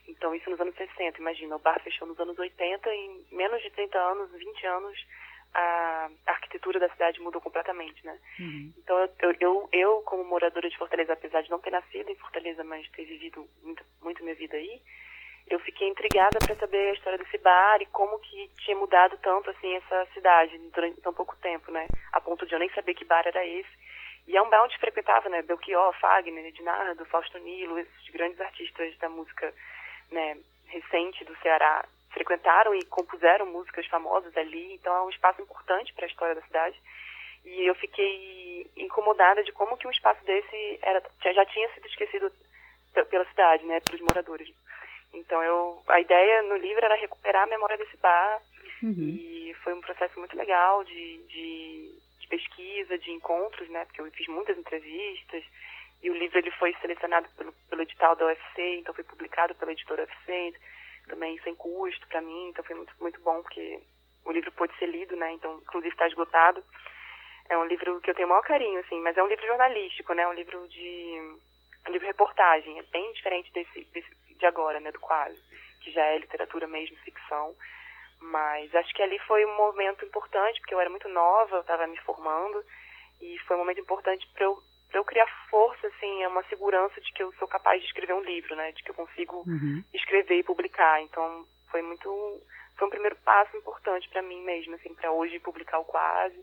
Então, 0.07 0.35
isso 0.35 0.51
nos 0.51 0.61
anos 0.61 0.75
60, 0.75 1.19
imagina, 1.19 1.57
o 1.57 1.61
bar 1.61 1.81
fechou 1.81 2.07
nos 2.07 2.19
anos 2.19 2.39
80 2.39 2.93
e 2.93 2.99
em 2.99 3.25
menos 3.31 3.63
de 3.63 3.71
30 3.71 3.99
anos, 3.99 4.31
20 4.33 4.67
anos, 4.67 5.07
a 5.55 6.11
arquitetura 6.27 6.81
da 6.81 6.89
cidade 6.91 7.21
mudou 7.21 7.41
completamente, 7.41 8.05
né? 8.05 8.19
Uhum. 8.41 8.73
Então 8.77 8.99
eu, 8.99 9.37
eu, 9.41 9.69
eu, 9.73 10.03
como 10.03 10.25
moradora 10.25 10.69
de 10.69 10.77
Fortaleza, 10.77 11.13
apesar 11.13 11.43
de 11.43 11.51
não 11.51 11.61
ter 11.61 11.71
nascido 11.71 12.11
em 12.11 12.17
Fortaleza, 12.17 12.65
mas 12.65 12.89
ter 12.91 13.05
vivido 13.05 13.49
muito, 13.63 13.85
muito 14.03 14.23
minha 14.25 14.35
vida 14.35 14.57
aí, 14.57 14.83
eu 15.47 15.59
fiquei 15.61 15.89
intrigada 15.89 16.39
para 16.39 16.57
saber 16.57 16.91
a 16.91 16.95
história 16.95 17.19
desse 17.19 17.39
bar 17.39 17.81
e 17.81 17.87
como 17.87 18.19
que 18.19 18.51
tinha 18.59 18.77
mudado 18.77 19.17
tanto 19.19 19.51
assim 19.51 19.75
essa 19.75 20.07
cidade 20.15 20.57
durante 20.73 21.01
tão 21.01 21.13
pouco 21.13 21.37
tempo, 21.37 21.71
né? 21.71 21.87
A 22.13 22.21
ponto 22.21 22.47
de 22.47 22.55
eu 22.55 22.59
nem 22.59 22.71
saber 22.71 22.95
que 22.95 23.05
bar 23.05 23.27
era 23.27 23.45
esse. 23.47 23.69
E 24.27 24.37
é 24.37 24.43
um 24.43 24.49
bar 24.49 24.65
onde 24.65 24.79
frequentava, 24.79 25.29
né? 25.29 25.43
Belchior, 25.43 25.93
Fagner, 26.01 26.47
Ednardo, 26.47 27.05
Fausto 27.07 27.39
Nilo, 27.39 27.79
esses 27.79 28.09
grandes 28.11 28.41
artistas 28.41 28.97
da 28.99 29.09
música, 29.09 29.53
né? 30.11 30.39
Recente 30.67 31.25
do 31.25 31.37
Ceará 31.39 31.85
frequentaram 32.11 32.75
e 32.75 32.85
compuseram 32.87 33.45
músicas 33.45 33.87
famosas 33.87 34.35
ali, 34.37 34.75
então 34.75 34.95
é 34.95 35.03
um 35.03 35.11
espaço 35.11 35.43
importante 35.43 35.93
para 35.93 36.07
a 36.07 36.09
história 36.09 36.35
da 36.35 36.43
cidade. 36.43 36.81
E 37.45 37.69
eu 37.69 37.75
fiquei 37.75 38.71
incomodada 38.77 39.43
de 39.45 39.53
como 39.53 39.77
que 39.77 39.87
um 39.87 39.91
espaço 39.91 40.25
desse 40.25 40.79
era, 40.81 41.03
já 41.23 41.45
tinha 41.45 41.69
sido 41.75 41.87
esquecido 41.87 42.33
pela 43.11 43.27
cidade, 43.27 43.65
né, 43.67 43.81
pelos 43.81 44.01
moradores. 44.01 44.49
Então 45.15 45.43
eu, 45.43 45.83
a 45.89 46.01
ideia 46.01 46.43
no 46.43 46.57
livro 46.57 46.85
era 46.85 46.97
recuperar 46.97 47.45
a 47.45 47.51
memória 47.51 47.77
desse 47.77 47.97
bar 47.97 48.43
uhum. 48.83 48.93
e 48.99 49.55
foi 49.63 49.73
um 49.73 49.81
processo 49.81 50.19
muito 50.19 50.37
legal 50.37 50.85
de, 50.85 51.19
de, 51.29 51.99
de, 52.21 52.29
pesquisa, 52.29 52.99
de 52.99 53.11
encontros, 53.11 53.69
né, 53.71 53.85
porque 53.85 54.01
eu 54.01 54.11
fiz 54.11 54.27
muitas 54.29 54.59
entrevistas 54.59 55.45
e 56.03 56.11
o 56.11 56.15
livro 56.15 56.39
ele 56.39 56.51
foi 56.53 56.75
selecionado 56.81 57.29
pelo, 57.37 57.53
pelo 57.71 57.83
edital 57.83 58.15
da 58.17 58.27
UFC, 58.27 58.77
então 58.79 58.93
foi 58.93 59.05
publicado 59.05 59.55
pela 59.55 59.73
editora 59.73 60.03
UFC 60.03 60.55
também 61.07 61.39
sem 61.41 61.55
custo 61.55 62.07
para 62.09 62.21
mim, 62.21 62.49
então 62.49 62.65
foi 62.65 62.77
muito, 62.77 62.93
muito 63.01 63.21
bom 63.21 63.43
porque 63.43 63.81
o 64.25 64.33
livro 64.33 64.51
pôde 64.53 64.77
ser 64.79 64.87
lido, 64.87 65.17
né? 65.17 65.33
Então, 65.33 65.59
inclusive 65.59 65.93
está 65.93 66.07
esgotado. 66.07 66.65
É 67.49 67.59
um 67.59 67.67
livro 67.67 68.01
que 68.01 68.11
eu 68.11 68.15
tenho 68.15 68.27
o 68.27 68.31
maior 68.31 68.43
carinho, 68.43 68.81
assim, 68.81 69.01
mas 69.01 69.17
é 69.17 69.23
um 69.23 69.29
livro 69.29 69.47
jornalístico, 69.47 70.15
né? 70.15 70.27
Um 70.27 70.33
livro 70.33 70.67
de 70.69 71.37
um 71.87 71.93
livro 71.93 72.07
reportagem, 72.07 72.79
é 72.79 72.83
bem 72.85 73.13
diferente 73.13 73.53
desse, 73.53 73.85
desse 73.93 74.09
de 74.45 74.47
agora, 74.47 74.79
né? 74.79 74.93
Do 74.93 75.01
quase, 75.01 75.41
que 75.81 75.91
já 75.91 76.05
é 76.05 76.19
literatura 76.19 76.67
mesmo, 76.67 76.97
ficção. 76.99 77.55
Mas 78.21 78.75
acho 78.75 78.95
que 78.95 79.03
ali 79.03 79.19
foi 79.21 79.45
um 79.45 79.57
momento 79.57 80.05
importante, 80.05 80.61
porque 80.61 80.75
eu 80.75 80.81
era 80.81 80.91
muito 80.91 81.09
nova, 81.09 81.57
eu 81.57 81.61
estava 81.61 81.87
me 81.87 81.99
formando, 82.01 82.63
e 83.21 83.39
foi 83.41 83.57
um 83.57 83.61
momento 83.61 83.81
importante 83.81 84.29
para 84.35 84.45
eu 84.45 84.63
eu 84.93 85.05
criar 85.05 85.27
força, 85.51 85.89
assim, 85.89 86.23
é 86.23 86.29
uma 86.29 86.45
segurança 86.45 87.01
de 87.01 87.13
que 87.13 87.21
eu 87.21 87.33
sou 87.33 87.49
capaz 87.49 87.81
de 87.81 87.87
escrever 87.89 88.13
um 88.13 88.23
livro, 88.23 88.55
né? 88.55 88.71
De 88.71 88.81
que 88.81 88.93
eu 88.93 88.95
consigo 88.95 89.43
uhum. 89.45 89.83
escrever 89.93 90.39
e 90.39 90.45
publicar. 90.45 91.03
Então, 91.03 91.45
foi 91.69 91.83
muito, 91.83 92.09
foi 92.77 92.87
um 92.87 92.91
primeiro 92.91 93.17
passo 93.17 93.57
importante 93.57 94.09
para 94.09 94.23
mim 94.23 94.41
mesmo, 94.43 94.77
assim, 94.77 94.95
para 94.95 95.11
hoje 95.11 95.41
publicar 95.41 95.81
o 95.81 95.85
quase 95.85 96.41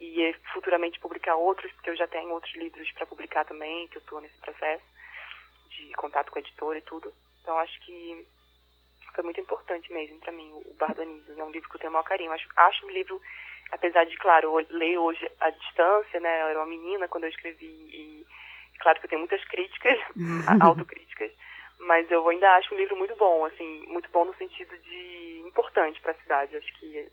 e 0.00 0.34
futuramente 0.52 0.98
publicar 0.98 1.36
outros, 1.36 1.70
porque 1.74 1.90
eu 1.90 1.96
já 1.96 2.08
tenho 2.08 2.30
outros 2.30 2.52
livros 2.56 2.90
para 2.90 3.06
publicar 3.06 3.44
também, 3.44 3.86
que 3.86 3.98
eu 3.98 4.02
estou 4.02 4.20
nesse 4.20 4.36
processo 4.38 4.84
de 5.68 5.92
contato 5.92 6.30
com 6.30 6.38
a 6.38 6.42
editora 6.42 6.78
e 6.78 6.82
tudo. 6.82 7.12
Então, 7.42 7.58
acho 7.58 7.78
que 7.80 8.26
foi 9.14 9.24
muito 9.24 9.40
importante 9.40 9.92
mesmo 9.92 10.18
para 10.20 10.32
mim 10.32 10.50
o 10.64 10.74
Bar 10.78 10.94
do 10.94 11.02
Anísio. 11.02 11.38
É 11.38 11.44
um 11.44 11.50
livro 11.50 11.68
que 11.68 11.76
eu 11.76 11.80
tenho 11.80 11.90
o 11.90 11.92
maior 11.92 12.04
carinho. 12.04 12.32
Acho, 12.32 12.48
acho 12.56 12.86
um 12.86 12.90
livro 12.90 13.20
apesar 13.72 14.04
de, 14.04 14.16
claro, 14.18 14.54
ler 14.70 14.98
hoje 14.98 15.28
à 15.40 15.50
distância, 15.50 16.20
né? 16.20 16.42
Eu 16.42 16.46
era 16.48 16.58
uma 16.60 16.66
menina 16.66 17.08
quando 17.08 17.24
eu 17.24 17.30
escrevi 17.30 17.66
e, 17.66 18.26
claro 18.78 19.00
que 19.00 19.06
eu 19.06 19.10
tenho 19.10 19.20
muitas 19.20 19.42
críticas, 19.46 19.98
autocríticas, 20.60 21.32
mas 21.80 22.08
eu 22.10 22.28
ainda 22.28 22.54
acho 22.56 22.74
um 22.74 22.78
livro 22.78 22.96
muito 22.96 23.16
bom, 23.16 23.44
assim, 23.46 23.84
muito 23.88 24.08
bom 24.10 24.26
no 24.26 24.34
sentido 24.36 24.76
de 24.78 25.42
importante 25.46 26.00
para 26.00 26.12
a 26.12 26.16
cidade. 26.16 26.56
Acho 26.56 26.72
que 26.78 27.08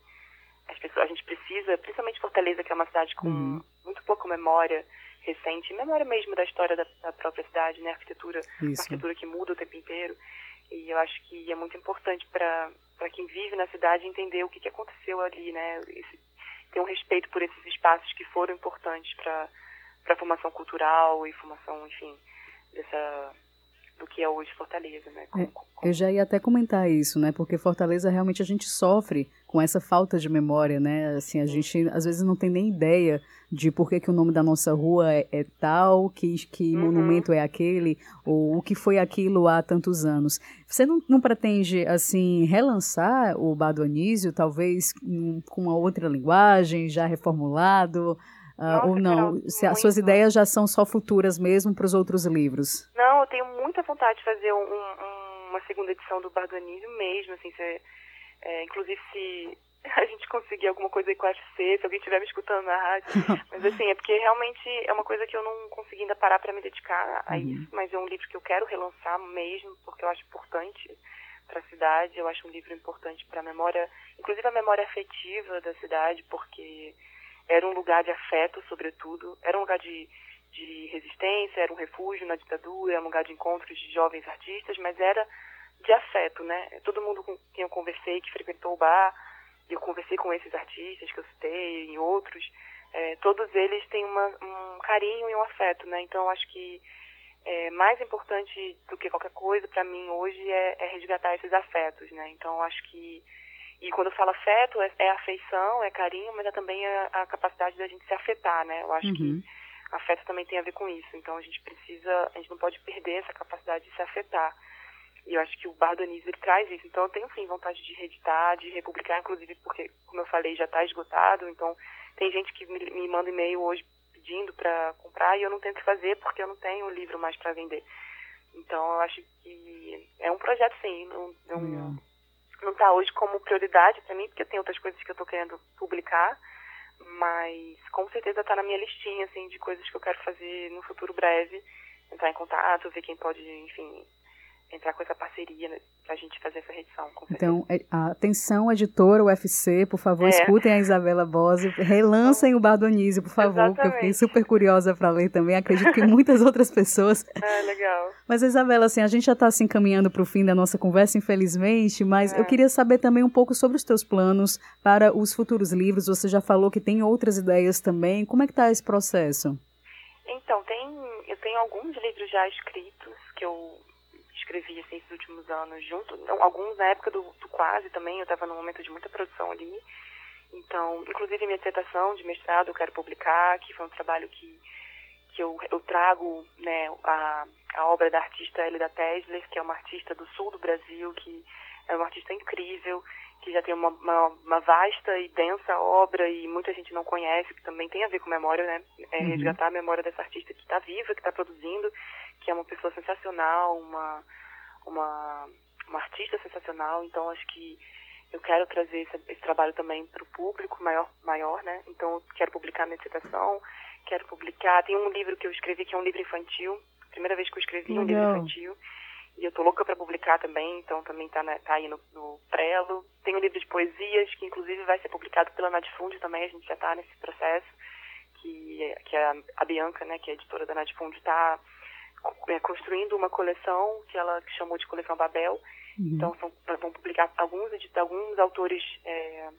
as 0.68 0.78
pessoas, 0.78 1.06
a 1.06 1.08
gente 1.08 1.24
precisa, 1.24 1.78
principalmente 1.78 2.20
Fortaleza, 2.20 2.64
que 2.64 2.72
é 2.72 2.76
uma 2.76 2.86
cidade 2.86 3.16
com 3.16 3.28
uhum. 3.28 3.64
muito 3.86 4.04
pouca 4.04 4.28
memória 4.28 4.86
recente, 5.22 5.74
memória 5.74 6.06
mesmo 6.06 6.36
da 6.36 6.44
história 6.44 6.76
da, 6.76 6.86
da 7.02 7.12
própria 7.14 7.46
cidade, 7.46 7.82
né? 7.82 7.92
Arquitetura, 7.92 8.42
arquitetura 8.62 9.16
que 9.16 9.26
muda 9.26 9.54
o 9.54 9.56
tempo 9.56 9.76
inteiro. 9.76 10.16
E 10.72 10.90
eu 10.90 10.98
acho 11.00 11.22
que 11.24 11.52
é 11.52 11.56
muito 11.56 11.76
importante 11.78 12.26
para 12.28 12.72
para 12.98 13.10
quem 13.10 13.26
vive 13.28 13.56
na 13.56 13.66
cidade 13.68 14.06
entender 14.06 14.44
o 14.44 14.50
que, 14.50 14.60
que 14.60 14.68
aconteceu 14.68 15.22
ali, 15.22 15.54
né? 15.54 15.80
Esse, 15.88 16.20
ter 16.72 16.82
um 16.82 16.84
respeito 16.84 17.30
por 17.30 17.42
esses 17.42 17.66
espaços 17.66 18.12
que 18.14 18.26
foram 18.26 18.54
importantes 18.54 19.16
para 19.16 19.50
a 20.10 20.16
formação 20.16 20.52
cultural 20.52 21.26
e 21.26 21.34
formação, 21.34 21.88
enfim, 21.88 22.16
dessa 22.74 23.34
do 24.00 24.08
que 24.08 24.24
é 24.24 24.30
hoje 24.30 24.50
Fortaleza, 24.58 25.12
né? 25.12 25.26
Com, 25.30 25.40
é, 25.40 25.46
com... 25.54 25.64
Eu 25.84 25.94
já 25.94 26.12
ia 26.12 26.24
até 26.24 26.40
comentar 26.40 26.90
isso, 26.90 27.20
né? 27.20 27.32
Porque 27.32 27.58
Fortaleza 27.58 28.10
realmente 28.10 28.42
a 28.42 28.46
gente 28.46 28.68
sofre 28.68 29.30
com 29.46 29.62
essa 29.62 29.80
falta 29.80 30.18
de 30.18 30.30
memória, 30.30 30.80
né? 30.80 31.16
Assim, 31.16 31.40
a 31.42 31.46
gente 31.46 31.88
às 31.90 32.06
vezes 32.06 32.24
não 32.24 32.36
tem 32.36 32.50
nem 32.50 32.70
ideia 32.70 33.22
de 33.52 33.72
por 33.72 33.90
que, 33.90 34.00
que 34.00 34.10
o 34.10 34.14
nome 34.14 34.32
da 34.32 34.44
nossa 34.44 34.74
rua 34.74 35.12
é, 35.12 35.28
é 35.32 35.46
tal, 35.60 36.10
que, 36.10 36.36
que 36.48 36.76
uhum. 36.76 36.84
monumento 36.84 37.34
é 37.34 37.42
aquele, 37.42 37.98
ou 38.26 38.58
o 38.58 38.62
que 38.62 38.76
foi 38.76 39.00
aquilo 39.00 39.48
há 39.48 39.62
tantos 39.62 40.06
anos. 40.06 40.40
Você 40.68 40.86
não, 40.86 41.02
não 41.10 41.20
pretende, 41.20 41.86
assim, 41.88 42.46
relançar 42.46 43.36
o 43.38 43.56
Bado 43.56 43.84
Anísio, 43.84 44.32
talvez 44.32 44.94
um, 45.04 45.42
com 45.50 45.64
uma 45.64 45.76
outra 45.76 46.08
linguagem, 46.08 46.90
já 46.90 47.06
reformulado? 47.06 48.18
Nossa, 48.58 48.86
ou 48.88 49.00
não? 49.00 49.16
Carol, 49.16 49.42
Se 49.48 49.66
as 49.66 49.80
suas 49.80 49.98
ideias 49.98 50.34
já 50.34 50.46
são 50.46 50.68
só 50.68 50.86
futuras 50.86 51.40
mesmo 51.40 51.74
para 51.74 51.86
os 51.86 51.94
outros 51.94 52.26
livros? 52.26 52.90
Não, 52.94 53.22
eu 53.22 53.28
tenho 53.28 53.46
vontade 54.00 54.20
de 54.20 54.26
fazer 54.26 54.54
um, 54.54 54.64
um, 54.64 55.50
uma 55.50 55.62
segunda 55.68 55.92
edição 55.92 56.22
do 56.22 56.30
Bardonismo 56.30 56.98
mesmo, 56.98 57.34
assim, 57.34 57.52
se, 57.52 57.82
é, 58.42 58.64
inclusive 58.64 59.00
se 59.12 59.58
a 59.92 60.06
gente 60.06 60.28
conseguir 60.30 60.68
alguma 60.68 60.90
coisa 60.90 61.10
aí 61.10 61.16
com 61.16 61.26
a 61.26 61.32
FC, 61.32 61.78
se 61.78 61.86
alguém 61.86 62.00
estiver 62.00 62.20
me 62.20 62.26
escutando 62.26 62.66
na 62.66 62.78
rádio. 62.78 63.10
Mas 63.52 63.66
assim, 63.66 63.90
é 63.90 63.96
porque 63.96 64.18
realmente 64.18 64.70
é 64.86 64.94
uma 64.94 65.04
coisa 65.04 65.28
que 65.28 65.36
eu 65.36 65.44
não 65.44 65.70
consegui 65.70 66.04
ainda 66.04 66.16
parar 66.16 66.40
para 66.40 66.54
me 66.54 66.62
dedicar 66.62 67.24
a 67.28 67.34
uhum. 67.34 67.40
isso, 67.40 67.68
mas 67.72 67.94
é 67.94 67.98
um 67.98 68.08
livro 68.08 68.28
que 68.30 68.38
eu 68.38 68.42
quero 68.42 68.66
relançar 68.66 69.20
mesmo, 69.20 69.76
porque 69.84 70.06
eu 70.06 70.10
acho 70.10 70.24
importante 70.24 70.98
para 71.48 71.60
a 71.60 71.64
cidade, 71.64 72.18
eu 72.18 72.28
acho 72.28 72.48
um 72.48 72.52
livro 72.52 72.74
importante 72.74 73.26
para 73.26 73.40
a 73.40 73.44
memória, 73.44 73.90
inclusive 74.18 74.48
a 74.48 74.52
memória 74.52 74.84
afetiva 74.84 75.60
da 75.62 75.74
cidade, 75.76 76.24
porque 76.30 76.94
era 77.48 77.68
um 77.68 77.74
lugar 77.74 78.04
de 78.04 78.12
afeto, 78.12 78.64
sobretudo, 78.70 79.38
era 79.42 79.58
um 79.58 79.62
lugar 79.62 79.80
de, 79.80 80.08
de 80.52 80.88
resistência, 80.88 81.62
era 81.62 81.74
um 81.74 81.78
refúgio 81.78 82.28
na 82.28 82.36
ditadura, 82.36 82.94
era 82.94 83.02
um 83.02 83.06
lugar 83.06 83.24
de 83.24 83.34
encontros 83.34 83.78
de 83.78 83.92
jovens 83.92 84.28
artistas, 84.28 84.78
mas 84.78 85.00
era 85.00 85.28
de 85.82 85.94
afeto, 85.94 86.44
né? 86.44 86.80
Todo 86.84 87.02
mundo 87.02 87.24
com 87.24 87.38
quem 87.54 87.64
eu 87.64 87.70
conversei, 87.70 88.22
que 88.22 88.32
frequentou 88.32 88.74
o 88.74 88.78
bar, 88.78 89.14
eu 89.70 89.80
conversei 89.80 90.18
com 90.18 90.34
esses 90.34 90.54
artistas 90.54 91.12
que 91.12 91.20
eu 91.20 91.24
citei 91.26 91.92
e 91.92 92.00
outros, 92.00 92.44
é, 92.94 93.16
todos 93.18 93.54
eles 93.54 93.86
têm 93.90 94.04
uma, 94.04 94.28
um 94.28 94.80
carinho 94.80 95.30
e 95.30 95.36
um 95.36 95.44
afeto, 95.44 95.86
né? 95.88 96.02
Então 96.02 96.30
acho 96.30 96.48
que 96.52 96.82
é, 97.46 97.70
mais 97.72 98.00
importante 98.02 98.78
do 98.90 98.98
que 98.98 99.10
qualquer 99.10 99.32
coisa 99.32 99.68
para 99.68 99.84
mim 99.84 100.10
hoje 100.10 100.52
é, 100.52 100.76
é, 100.80 100.88
resgatar 100.88 101.36
esses 101.36 101.54
afetos, 101.54 102.10
né? 102.12 102.30
Então 102.30 102.62
acho 102.64 102.82
que 102.90 103.24
e 103.82 103.90
quando 103.92 104.08
eu 104.08 104.16
falo 104.16 104.32
afeto 104.32 104.82
é, 104.82 104.92
é 104.98 105.10
afeição, 105.12 105.84
é 105.84 105.92
carinho, 105.92 106.36
mas 106.36 106.46
é 106.46 106.52
também 106.52 106.86
a, 106.86 107.10
a, 107.14 107.26
capacidade 107.28 107.78
da 107.78 107.88
gente 107.88 108.06
se 108.06 108.14
afetar, 108.14 108.66
né? 108.66 108.82
Eu 108.82 108.92
acho 108.92 109.08
uhum. 109.08 109.14
que 109.14 109.44
afeto 109.92 110.26
também 110.26 110.46
tem 110.46 110.60
a 110.60 110.64
ver 110.64 110.74
com 110.74 110.88
isso. 110.88 111.10
Então 111.16 111.38
a 111.38 111.42
gente 111.42 111.62
precisa, 111.62 112.32
a 112.34 112.38
gente 112.38 112.50
não 112.50 112.58
pode 112.58 112.80
perder 112.82 113.24
essa 113.24 113.34
capacidade 113.34 113.86
de 113.86 113.96
se 113.96 114.02
afetar. 114.02 114.56
E 115.26 115.34
eu 115.34 115.42
acho 115.42 115.58
que 115.60 115.68
o 115.68 115.74
Bar 115.74 115.96
do 115.96 116.04
Anísio, 116.04 116.32
traz 116.42 116.70
isso. 116.72 116.88
Então 116.88 117.04
eu 117.04 117.10
tenho 117.10 117.30
sim 117.34 117.46
vontade 117.48 117.84
de 117.84 117.94
reeditar, 117.94 118.58
de 118.58 118.70
republicar, 118.70 119.20
inclusive 119.20 119.56
porque, 119.56 119.92
como 120.08 120.22
eu 120.22 120.26
falei, 120.28 120.56
já 120.56 120.66
está 120.66 120.84
esgotado. 120.84 121.48
Então 121.50 121.76
tem 122.16 122.32
gente 122.32 122.52
que 122.54 122.66
me, 122.66 122.80
me 122.92 123.08
manda 123.08 123.30
e-mail 123.30 123.62
hoje 123.62 123.86
pedindo 124.14 124.54
para 124.54 124.94
comprar 125.00 125.38
e 125.38 125.44
eu 125.44 125.50
não 125.50 125.60
tenho 125.60 125.76
que 125.76 125.84
fazer 125.84 126.18
porque 126.18 126.42
eu 126.42 126.48
não 126.48 126.56
tenho 126.56 126.86
o 126.86 126.92
livro 126.92 127.18
mais 127.20 127.36
para 127.38 127.54
vender. 127.54 127.84
Então 128.56 128.94
eu 128.94 129.02
acho 129.02 129.22
que 129.44 130.08
é 130.20 130.32
um 130.32 130.38
projeto 130.38 130.76
sim, 130.82 131.06
não, 131.06 131.34
não, 131.48 131.98
não 132.62 132.74
tá 132.74 132.92
hoje 132.92 133.12
como 133.14 133.40
prioridade 133.40 134.02
para 134.02 134.16
mim, 134.16 134.28
porque 134.28 134.46
tem 134.46 134.60
outras 134.60 134.78
coisas 134.80 135.02
que 135.02 135.10
eu 135.10 135.14
estou 135.14 135.26
querendo 135.26 135.60
publicar, 135.78 136.38
mas 137.06 137.90
com 137.92 138.10
certeza 138.10 138.42
está 138.42 138.56
na 138.56 138.64
minha 138.64 138.78
listinha 138.78 139.26
assim 139.26 139.48
de 139.48 139.60
coisas 139.60 139.88
que 139.90 139.96
eu 139.96 140.02
quero 140.02 140.20
fazer 140.24 140.72
no 140.72 140.82
futuro 140.84 141.14
breve, 141.14 141.64
entrar 142.12 142.30
em 142.30 142.34
contato, 142.34 142.90
ver 142.92 143.02
quem 143.02 143.16
pode, 143.16 143.42
enfim, 143.42 144.06
entrar 144.72 144.94
com 144.94 145.02
essa 145.04 145.16
parceria 145.16 145.68
né, 145.68 145.80
para 146.06 146.14
a 146.14 146.18
gente 146.18 146.40
fazer 146.40 146.60
essa 146.60 146.72
redição. 146.72 147.10
então, 147.32 147.66
é, 147.68 147.84
atenção, 147.90 148.72
editora 148.72 149.24
UFC, 149.24 149.86
por 149.86 149.98
favor, 149.98 150.28
é. 150.28 150.30
escutem 150.30 150.74
a 150.74 150.78
Isabela 150.78 151.26
Bose, 151.26 151.70
relancem 151.70 152.56
o 152.56 152.60
Bar 152.60 152.78
do 152.78 152.86
Anísio, 152.86 153.24
por 153.24 153.32
favor, 153.32 153.52
Exatamente. 153.52 153.76
porque 153.76 153.88
eu 153.88 153.92
fiquei 153.94 154.14
super 154.14 154.46
curiosa 154.46 154.96
para 154.96 155.10
ler 155.10 155.30
também, 155.30 155.56
acredito 155.56 155.92
que 155.92 156.04
muitas 156.06 156.42
outras 156.42 156.70
pessoas. 156.70 157.26
É, 157.36 157.62
legal. 157.64 158.12
Mas, 158.28 158.44
Isabela, 158.44 158.86
assim, 158.86 159.02
a 159.02 159.08
gente 159.08 159.26
já 159.26 159.34
está 159.34 159.48
assim, 159.48 159.68
caminhando 159.68 160.12
para 160.12 160.22
o 160.22 160.26
fim 160.26 160.46
da 160.46 160.54
nossa 160.54 160.78
conversa, 160.78 161.18
infelizmente, 161.18 162.04
mas 162.06 162.32
é. 162.34 162.40
eu 162.40 162.46
queria 162.46 162.70
saber 162.70 163.00
também 163.00 163.24
um 163.24 163.30
pouco 163.30 163.56
sobre 163.56 163.76
os 163.76 163.84
teus 163.84 164.04
planos 164.04 164.60
para 164.84 165.16
os 165.16 165.34
futuros 165.34 165.74
livros, 165.74 166.06
você 166.06 166.28
já 166.28 166.42
falou 166.42 166.70
que 166.70 166.80
tem 166.80 167.02
outras 167.02 167.38
ideias 167.38 167.82
também, 167.82 168.26
como 168.26 168.44
é 168.44 168.46
que 168.46 168.52
está 168.52 168.70
esse 168.70 168.84
processo? 168.84 169.58
Então, 170.28 170.64
tem, 170.64 170.88
eu 171.28 171.38
tenho 171.38 171.60
alguns 171.60 171.96
livros 171.98 172.30
já 172.30 172.48
escritos 172.48 173.16
que 173.36 173.44
eu 173.44 173.89
escrevi 174.50 174.80
assim, 174.80 174.98
esses 174.98 175.12
últimos 175.12 175.50
anos 175.50 175.86
junto, 175.86 176.18
alguns 176.42 176.76
na 176.78 176.86
época 176.86 177.12
do, 177.12 177.22
do 177.22 177.48
quase 177.50 177.90
também, 177.92 178.18
eu 178.18 178.24
estava 178.24 178.48
num 178.48 178.56
momento 178.56 178.82
de 178.82 178.90
muita 178.90 179.08
produção 179.08 179.52
ali. 179.52 179.80
Então, 180.52 181.04
inclusive 181.08 181.46
minha 181.46 181.58
dissertação 181.58 182.16
de 182.16 182.24
mestrado 182.26 182.70
eu 182.70 182.74
quero 182.74 182.92
publicar, 182.92 183.60
que 183.60 183.74
foi 183.74 183.86
um 183.86 183.90
trabalho 183.90 184.28
que, 184.28 184.60
que 185.34 185.44
eu, 185.44 185.58
eu 185.72 185.80
trago 185.82 186.46
né, 186.58 186.90
a, 187.04 187.46
a 187.76 187.86
obra 187.86 188.10
da 188.10 188.18
artista 188.18 188.66
Elida 188.66 188.90
Tesler, 188.90 189.48
que 189.50 189.60
é 189.60 189.62
uma 189.62 189.76
artista 189.76 190.16
do 190.16 190.26
sul 190.30 190.50
do 190.50 190.58
Brasil, 190.58 191.14
que 191.14 191.46
é 191.90 191.96
uma 191.96 192.06
artista 192.06 192.34
incrível, 192.34 193.04
que 193.42 193.52
já 193.52 193.62
tem 193.62 193.74
uma, 193.74 193.90
uma, 193.90 194.28
uma, 194.28 194.60
vasta 194.60 195.18
e 195.18 195.30
densa 195.30 195.78
obra 195.80 196.30
e 196.30 196.48
muita 196.48 196.74
gente 196.74 196.94
não 196.94 197.04
conhece, 197.04 197.54
que 197.54 197.64
também 197.64 197.90
tem 197.90 198.04
a 198.04 198.08
ver 198.08 198.20
com 198.20 198.30
memória, 198.30 198.66
né? 198.66 198.84
É 199.12 199.20
uhum. 199.20 199.30
resgatar 199.30 199.68
a 199.68 199.72
memória 199.72 200.04
dessa 200.04 200.22
artista 200.22 200.54
que 200.54 200.62
está 200.62 200.80
viva, 200.80 201.14
que 201.14 201.20
está 201.20 201.32
produzindo, 201.32 201.92
que 202.42 202.52
é 202.52 202.54
uma 202.54 202.66
pessoa 202.66 202.94
sensacional, 202.94 203.78
uma, 203.80 204.24
uma, 204.86 205.50
uma 205.88 206.00
artista 206.00 206.38
sensacional. 206.44 207.04
Então, 207.04 207.30
acho 207.30 207.46
que 207.48 207.80
eu 208.32 208.40
quero 208.42 208.68
trazer 208.68 209.00
esse, 209.00 209.16
esse 209.32 209.42
trabalho 209.42 209.74
também 209.74 210.06
para 210.08 210.24
o 210.24 210.28
público 210.28 210.84
maior, 210.84 211.10
maior, 211.24 211.64
né? 211.64 211.82
Então, 211.88 212.16
eu 212.16 212.24
quero 212.36 212.52
publicar 212.52 212.86
minha 212.86 212.98
dissertação, 212.98 213.62
quero 214.06 214.28
publicar. 214.28 214.84
Tem 214.84 214.96
um 214.96 215.10
livro 215.10 215.36
que 215.38 215.48
eu 215.48 215.52
escrevi 215.52 215.86
que 215.86 215.96
é 215.96 215.98
um 215.98 216.04
livro 216.04 216.22
infantil, 216.22 216.80
primeira 217.10 217.36
vez 217.36 217.50
que 217.50 217.58
eu 217.58 217.62
escrevi 217.62 217.94
Legal. 217.94 218.04
um 218.04 218.08
livro 218.08 218.38
infantil. 218.38 218.78
E 219.40 219.46
eu 219.46 219.52
tô 219.54 219.64
louca 219.64 219.86
para 219.86 219.96
publicar 219.96 220.38
também, 220.38 220.80
então 220.80 221.02
também 221.04 221.30
tá, 221.30 221.44
tá 221.60 221.76
aí 221.76 221.88
no, 221.88 222.00
no 222.14 222.40
prelo. 222.50 223.06
Tem 223.24 223.36
um 223.36 223.40
livro 223.40 223.60
de 223.60 223.68
poesias, 223.68 224.34
que 224.36 224.46
inclusive 224.46 224.84
vai 224.84 225.00
ser 225.00 225.08
publicado 225.10 225.52
pela 225.52 225.70
Nadifund 225.70 226.20
também, 226.20 226.44
a 226.44 226.48
gente 226.50 226.68
já 226.68 226.76
tá 226.76 226.94
nesse 226.96 227.16
processo, 227.18 227.68
que, 228.36 228.96
que 229.06 229.16
a, 229.16 229.36
a 229.58 229.66
Bianca, 229.66 230.04
né, 230.04 230.20
que 230.20 230.30
é 230.30 230.34
a 230.34 230.36
editora 230.36 230.66
da 230.66 230.76
Nadifund, 230.76 231.16
está 231.16 231.58
é, 232.50 232.60
construindo 232.60 233.16
uma 233.16 233.30
coleção 233.30 234.04
que 234.10 234.18
ela 234.18 234.42
chamou 234.58 234.78
de 234.78 234.88
Coleção 234.88 235.16
Babel. 235.16 235.54
Uhum. 235.98 236.16
Então 236.16 236.36
são, 236.40 236.52
vão 236.78 236.92
publicar 236.92 237.32
alguns, 237.38 237.72
alguns 237.96 238.40
autores 238.40 238.84
é, 239.06 239.50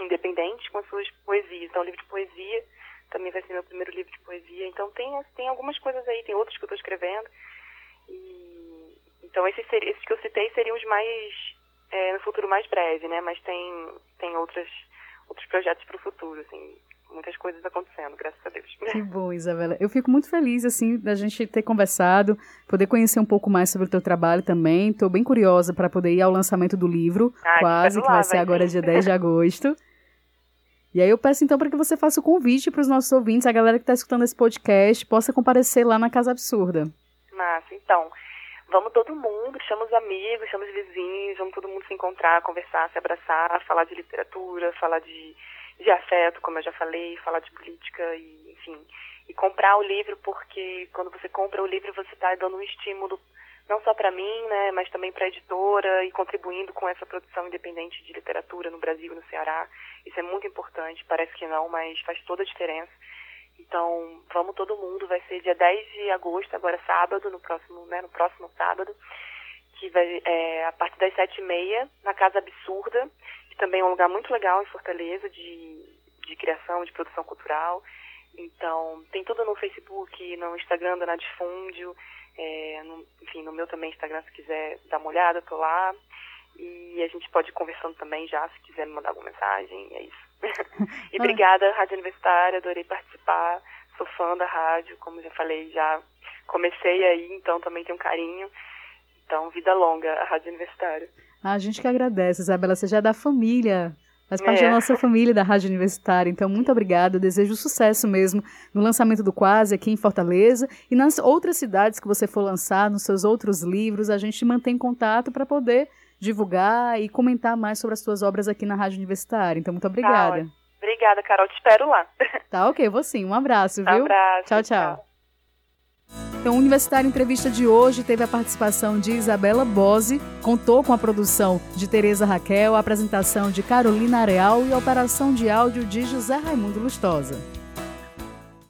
independentes 0.00 0.68
com 0.68 0.78
as 0.78 0.88
suas 0.88 1.08
poesias. 1.26 1.70
Então, 1.70 1.82
o 1.82 1.84
livro 1.84 2.00
de 2.00 2.08
poesia 2.08 2.64
também 3.10 3.30
vai 3.32 3.42
ser 3.42 3.52
meu 3.52 3.64
primeiro 3.64 3.92
livro 3.92 4.10
de 4.10 4.20
poesia. 4.20 4.66
Então, 4.66 4.90
tem, 4.92 5.10
tem 5.36 5.48
algumas 5.48 5.78
coisas 5.78 6.06
aí, 6.08 6.22
tem 6.24 6.34
outros 6.34 6.56
que 6.56 6.64
eu 6.64 6.66
estou 6.66 6.76
escrevendo. 6.76 7.28
E 8.08 8.39
então 9.30 9.46
esses, 9.48 9.64
esses 9.72 10.04
que 10.04 10.12
eu 10.12 10.18
citei 10.18 10.50
seriam 10.50 10.76
os 10.76 10.84
mais 10.84 11.34
é, 11.90 12.12
no 12.12 12.20
futuro 12.20 12.48
mais 12.48 12.66
breve, 12.68 13.08
né? 13.08 13.20
Mas 13.20 13.40
tem 13.40 13.88
tem 14.18 14.36
outras 14.36 14.68
outros 15.28 15.46
projetos 15.48 15.84
para 15.84 15.96
o 15.96 16.00
futuro, 16.00 16.40
assim, 16.40 16.76
muitas 17.12 17.36
coisas 17.36 17.64
acontecendo, 17.64 18.16
graças 18.16 18.40
a 18.44 18.50
Deus. 18.50 18.66
Que 18.90 19.02
bom, 19.02 19.32
Isabela. 19.32 19.76
Eu 19.80 19.88
fico 19.88 20.10
muito 20.10 20.28
feliz, 20.28 20.64
assim, 20.64 20.98
da 20.98 21.14
gente 21.14 21.46
ter 21.46 21.62
conversado, 21.62 22.36
poder 22.68 22.86
conhecer 22.86 23.20
um 23.20 23.24
pouco 23.24 23.48
mais 23.48 23.70
sobre 23.70 23.86
o 23.86 23.90
teu 23.90 24.00
trabalho 24.02 24.42
também. 24.42 24.90
Estou 24.90 25.08
bem 25.08 25.22
curiosa 25.22 25.72
para 25.72 25.88
poder 25.88 26.12
ir 26.12 26.22
ao 26.22 26.32
lançamento 26.32 26.76
do 26.76 26.88
livro, 26.88 27.32
ah, 27.44 27.58
quase, 27.60 28.02
que 28.02 28.08
vai 28.08 28.24
ser 28.24 28.38
agora 28.38 28.66
dia 28.66 28.82
10 28.82 29.04
de 29.04 29.10
agosto. 29.10 29.76
E 30.92 31.00
aí 31.00 31.08
eu 31.08 31.18
peço 31.18 31.44
então 31.44 31.56
para 31.56 31.70
que 31.70 31.76
você 31.76 31.96
faça 31.96 32.18
o 32.18 32.22
convite 32.22 32.70
para 32.70 32.80
os 32.80 32.88
nossos 32.88 33.12
ouvintes, 33.12 33.46
a 33.46 33.52
galera 33.52 33.78
que 33.78 33.84
está 33.84 33.92
escutando 33.92 34.24
esse 34.24 34.34
podcast, 34.34 35.06
possa 35.06 35.32
comparecer 35.32 35.86
lá 35.86 35.98
na 35.98 36.10
Casa 36.10 36.32
Absurda. 36.32 36.92
Massa, 37.32 37.74
então. 37.74 38.10
Vamos 38.70 38.92
todo 38.92 39.16
mundo, 39.16 39.60
chama 39.64 39.84
os 39.84 39.92
amigos, 39.92 40.48
chama 40.48 40.64
os 40.64 40.72
vizinhos, 40.72 41.36
vamos 41.38 41.52
todo 41.52 41.66
mundo 41.66 41.84
se 41.86 41.94
encontrar, 41.94 42.40
conversar, 42.42 42.88
se 42.90 42.98
abraçar, 42.98 43.64
falar 43.64 43.82
de 43.82 43.96
literatura, 43.96 44.72
falar 44.74 45.00
de, 45.00 45.34
de 45.76 45.90
afeto, 45.90 46.40
como 46.40 46.58
eu 46.58 46.62
já 46.62 46.72
falei, 46.72 47.16
falar 47.16 47.40
de 47.40 47.50
política 47.50 48.14
e, 48.14 48.52
enfim. 48.52 48.78
E 49.28 49.34
comprar 49.34 49.76
o 49.76 49.82
livro, 49.82 50.16
porque 50.18 50.88
quando 50.92 51.10
você 51.10 51.28
compra 51.28 51.60
o 51.60 51.66
livro, 51.66 51.92
você 51.94 52.14
está 52.14 52.32
dando 52.36 52.56
um 52.56 52.62
estímulo 52.62 53.20
não 53.68 53.80
só 53.82 53.92
para 53.92 54.10
mim, 54.10 54.42
né, 54.48 54.72
mas 54.72 54.90
também 54.90 55.12
para 55.12 55.24
a 55.24 55.28
editora 55.28 56.04
e 56.04 56.10
contribuindo 56.12 56.72
com 56.72 56.88
essa 56.88 57.06
produção 57.06 57.46
independente 57.46 58.02
de 58.04 58.12
literatura 58.12 58.70
no 58.70 58.78
Brasil 58.78 59.12
e 59.12 59.14
no 59.16 59.22
Ceará. 59.24 59.68
Isso 60.06 60.18
é 60.18 60.22
muito 60.22 60.46
importante, 60.46 61.04
parece 61.08 61.32
que 61.34 61.46
não, 61.46 61.68
mas 61.68 62.00
faz 62.00 62.20
toda 62.24 62.42
a 62.42 62.46
diferença. 62.46 62.90
Então, 63.70 64.20
vamos 64.34 64.56
todo 64.56 64.76
mundo, 64.76 65.06
vai 65.06 65.20
ser 65.28 65.40
dia 65.42 65.54
10 65.54 65.92
de 65.92 66.10
agosto, 66.10 66.52
agora 66.56 66.76
sábado, 66.84 67.30
no 67.30 67.38
próximo, 67.38 67.86
né, 67.86 68.02
no 68.02 68.08
próximo 68.08 68.50
sábado, 68.56 68.92
que 69.78 69.88
vai 69.90 70.20
é, 70.24 70.66
a 70.66 70.72
partir 70.72 70.98
das 70.98 71.14
sete 71.14 71.40
e 71.40 71.44
meia, 71.44 71.88
na 72.02 72.12
Casa 72.12 72.38
Absurda, 72.38 73.08
que 73.48 73.56
também 73.56 73.80
é 73.80 73.84
um 73.84 73.90
lugar 73.90 74.08
muito 74.08 74.32
legal 74.32 74.60
em 74.60 74.66
Fortaleza, 74.66 75.30
de, 75.30 75.84
de 76.26 76.34
criação, 76.34 76.84
de 76.84 76.90
produção 76.90 77.22
cultural. 77.22 77.80
Então, 78.36 79.04
tem 79.12 79.22
tudo 79.22 79.44
no 79.44 79.54
Facebook, 79.54 80.36
no 80.36 80.56
Instagram 80.56 80.98
da 80.98 81.06
Nadifúndio, 81.06 81.96
é, 82.36 82.82
no, 82.82 83.06
enfim, 83.22 83.44
no 83.44 83.52
meu 83.52 83.68
também 83.68 83.90
Instagram, 83.90 84.20
se 84.22 84.32
quiser 84.32 84.80
dar 84.86 84.98
uma 84.98 85.10
olhada, 85.10 85.42
tô 85.42 85.56
lá. 85.56 85.94
E 86.56 87.00
a 87.04 87.06
gente 87.06 87.30
pode 87.30 87.50
ir 87.50 87.52
conversando 87.52 87.94
também 87.94 88.26
já, 88.26 88.48
se 88.48 88.58
quiser 88.62 88.84
me 88.84 88.94
mandar 88.94 89.10
alguma 89.10 89.30
mensagem, 89.30 89.94
é 89.94 90.02
isso. 90.02 90.29
e 91.12 91.16
obrigada, 91.16 91.72
Rádio 91.72 91.94
Universitária, 91.94 92.58
adorei 92.58 92.84
participar. 92.84 93.60
Sou 93.96 94.06
fã 94.16 94.36
da 94.36 94.46
rádio, 94.46 94.96
como 94.98 95.22
já 95.22 95.30
falei, 95.30 95.70
já 95.70 96.00
comecei 96.46 97.04
aí, 97.04 97.32
então 97.32 97.60
também 97.60 97.84
tenho 97.84 97.96
um 97.96 97.98
carinho. 97.98 98.50
Então, 99.26 99.50
vida 99.50 99.72
longa, 99.74 100.12
a 100.14 100.24
Rádio 100.24 100.48
Universitária. 100.48 101.08
Ah, 101.44 101.52
a 101.52 101.58
gente 101.58 101.80
que 101.80 101.86
agradece, 101.86 102.42
Isabela. 102.42 102.74
Você 102.74 102.86
já 102.86 102.98
é 102.98 103.02
da 103.02 103.14
família 103.14 103.94
Faz 104.30 104.40
parte 104.40 104.62
é. 104.62 104.68
da 104.68 104.70
nossa 104.70 104.96
família 104.96 105.34
da 105.34 105.42
Rádio 105.42 105.68
Universitária. 105.68 106.30
Então, 106.30 106.48
muito 106.48 106.70
obrigada. 106.70 107.16
Eu 107.16 107.20
desejo 107.20 107.56
sucesso 107.56 108.06
mesmo 108.06 108.44
no 108.72 108.80
lançamento 108.80 109.24
do 109.24 109.32
Quase 109.32 109.74
aqui 109.74 109.90
em 109.90 109.96
Fortaleza 109.96 110.68
e 110.88 110.94
nas 110.94 111.18
outras 111.18 111.56
cidades 111.56 111.98
que 111.98 112.06
você 112.06 112.28
for 112.28 112.42
lançar, 112.42 112.88
nos 112.88 113.02
seus 113.02 113.24
outros 113.24 113.64
livros. 113.64 114.08
A 114.08 114.18
gente 114.18 114.44
mantém 114.44 114.78
contato 114.78 115.32
para 115.32 115.44
poder 115.44 115.88
divulgar 116.20 117.00
e 117.00 117.08
comentar 117.08 117.56
mais 117.56 117.78
sobre 117.78 117.94
as 117.94 118.00
suas 118.00 118.22
obras 118.22 118.46
aqui 118.46 118.66
na 118.66 118.74
Rádio 118.74 118.98
Universitária. 118.98 119.58
Então, 119.58 119.72
muito 119.72 119.86
obrigada. 119.86 120.44
Tá, 120.44 120.50
obrigada, 120.76 121.22
Carol. 121.22 121.48
Te 121.48 121.54
espero 121.54 121.88
lá. 121.88 122.06
Tá, 122.50 122.68
ok. 122.68 122.88
Vou 122.88 123.04
sim. 123.04 123.24
Um 123.24 123.32
abraço, 123.32 123.84
viu? 123.84 123.94
Um 123.94 124.02
abraço. 124.02 124.48
Tchau, 124.48 124.62
tchau. 124.62 124.96
tchau. 124.96 125.06
Então, 126.40 126.54
o 126.54 126.58
Universitário 126.58 127.06
Entrevista 127.06 127.48
de 127.48 127.66
hoje 127.66 128.02
teve 128.02 128.24
a 128.24 128.28
participação 128.28 128.98
de 128.98 129.12
Isabela 129.12 129.64
Bose, 129.64 130.20
contou 130.42 130.82
com 130.82 130.92
a 130.92 130.98
produção 130.98 131.60
de 131.76 131.86
Tereza 131.86 132.26
Raquel, 132.26 132.74
a 132.74 132.80
apresentação 132.80 133.50
de 133.50 133.62
Carolina 133.62 134.18
Areal 134.18 134.64
e 134.66 134.72
a 134.72 134.78
operação 134.78 135.34
de 135.34 135.48
áudio 135.48 135.84
de 135.84 136.02
José 136.02 136.36
Raimundo 136.36 136.80
Lustosa. 136.80 137.59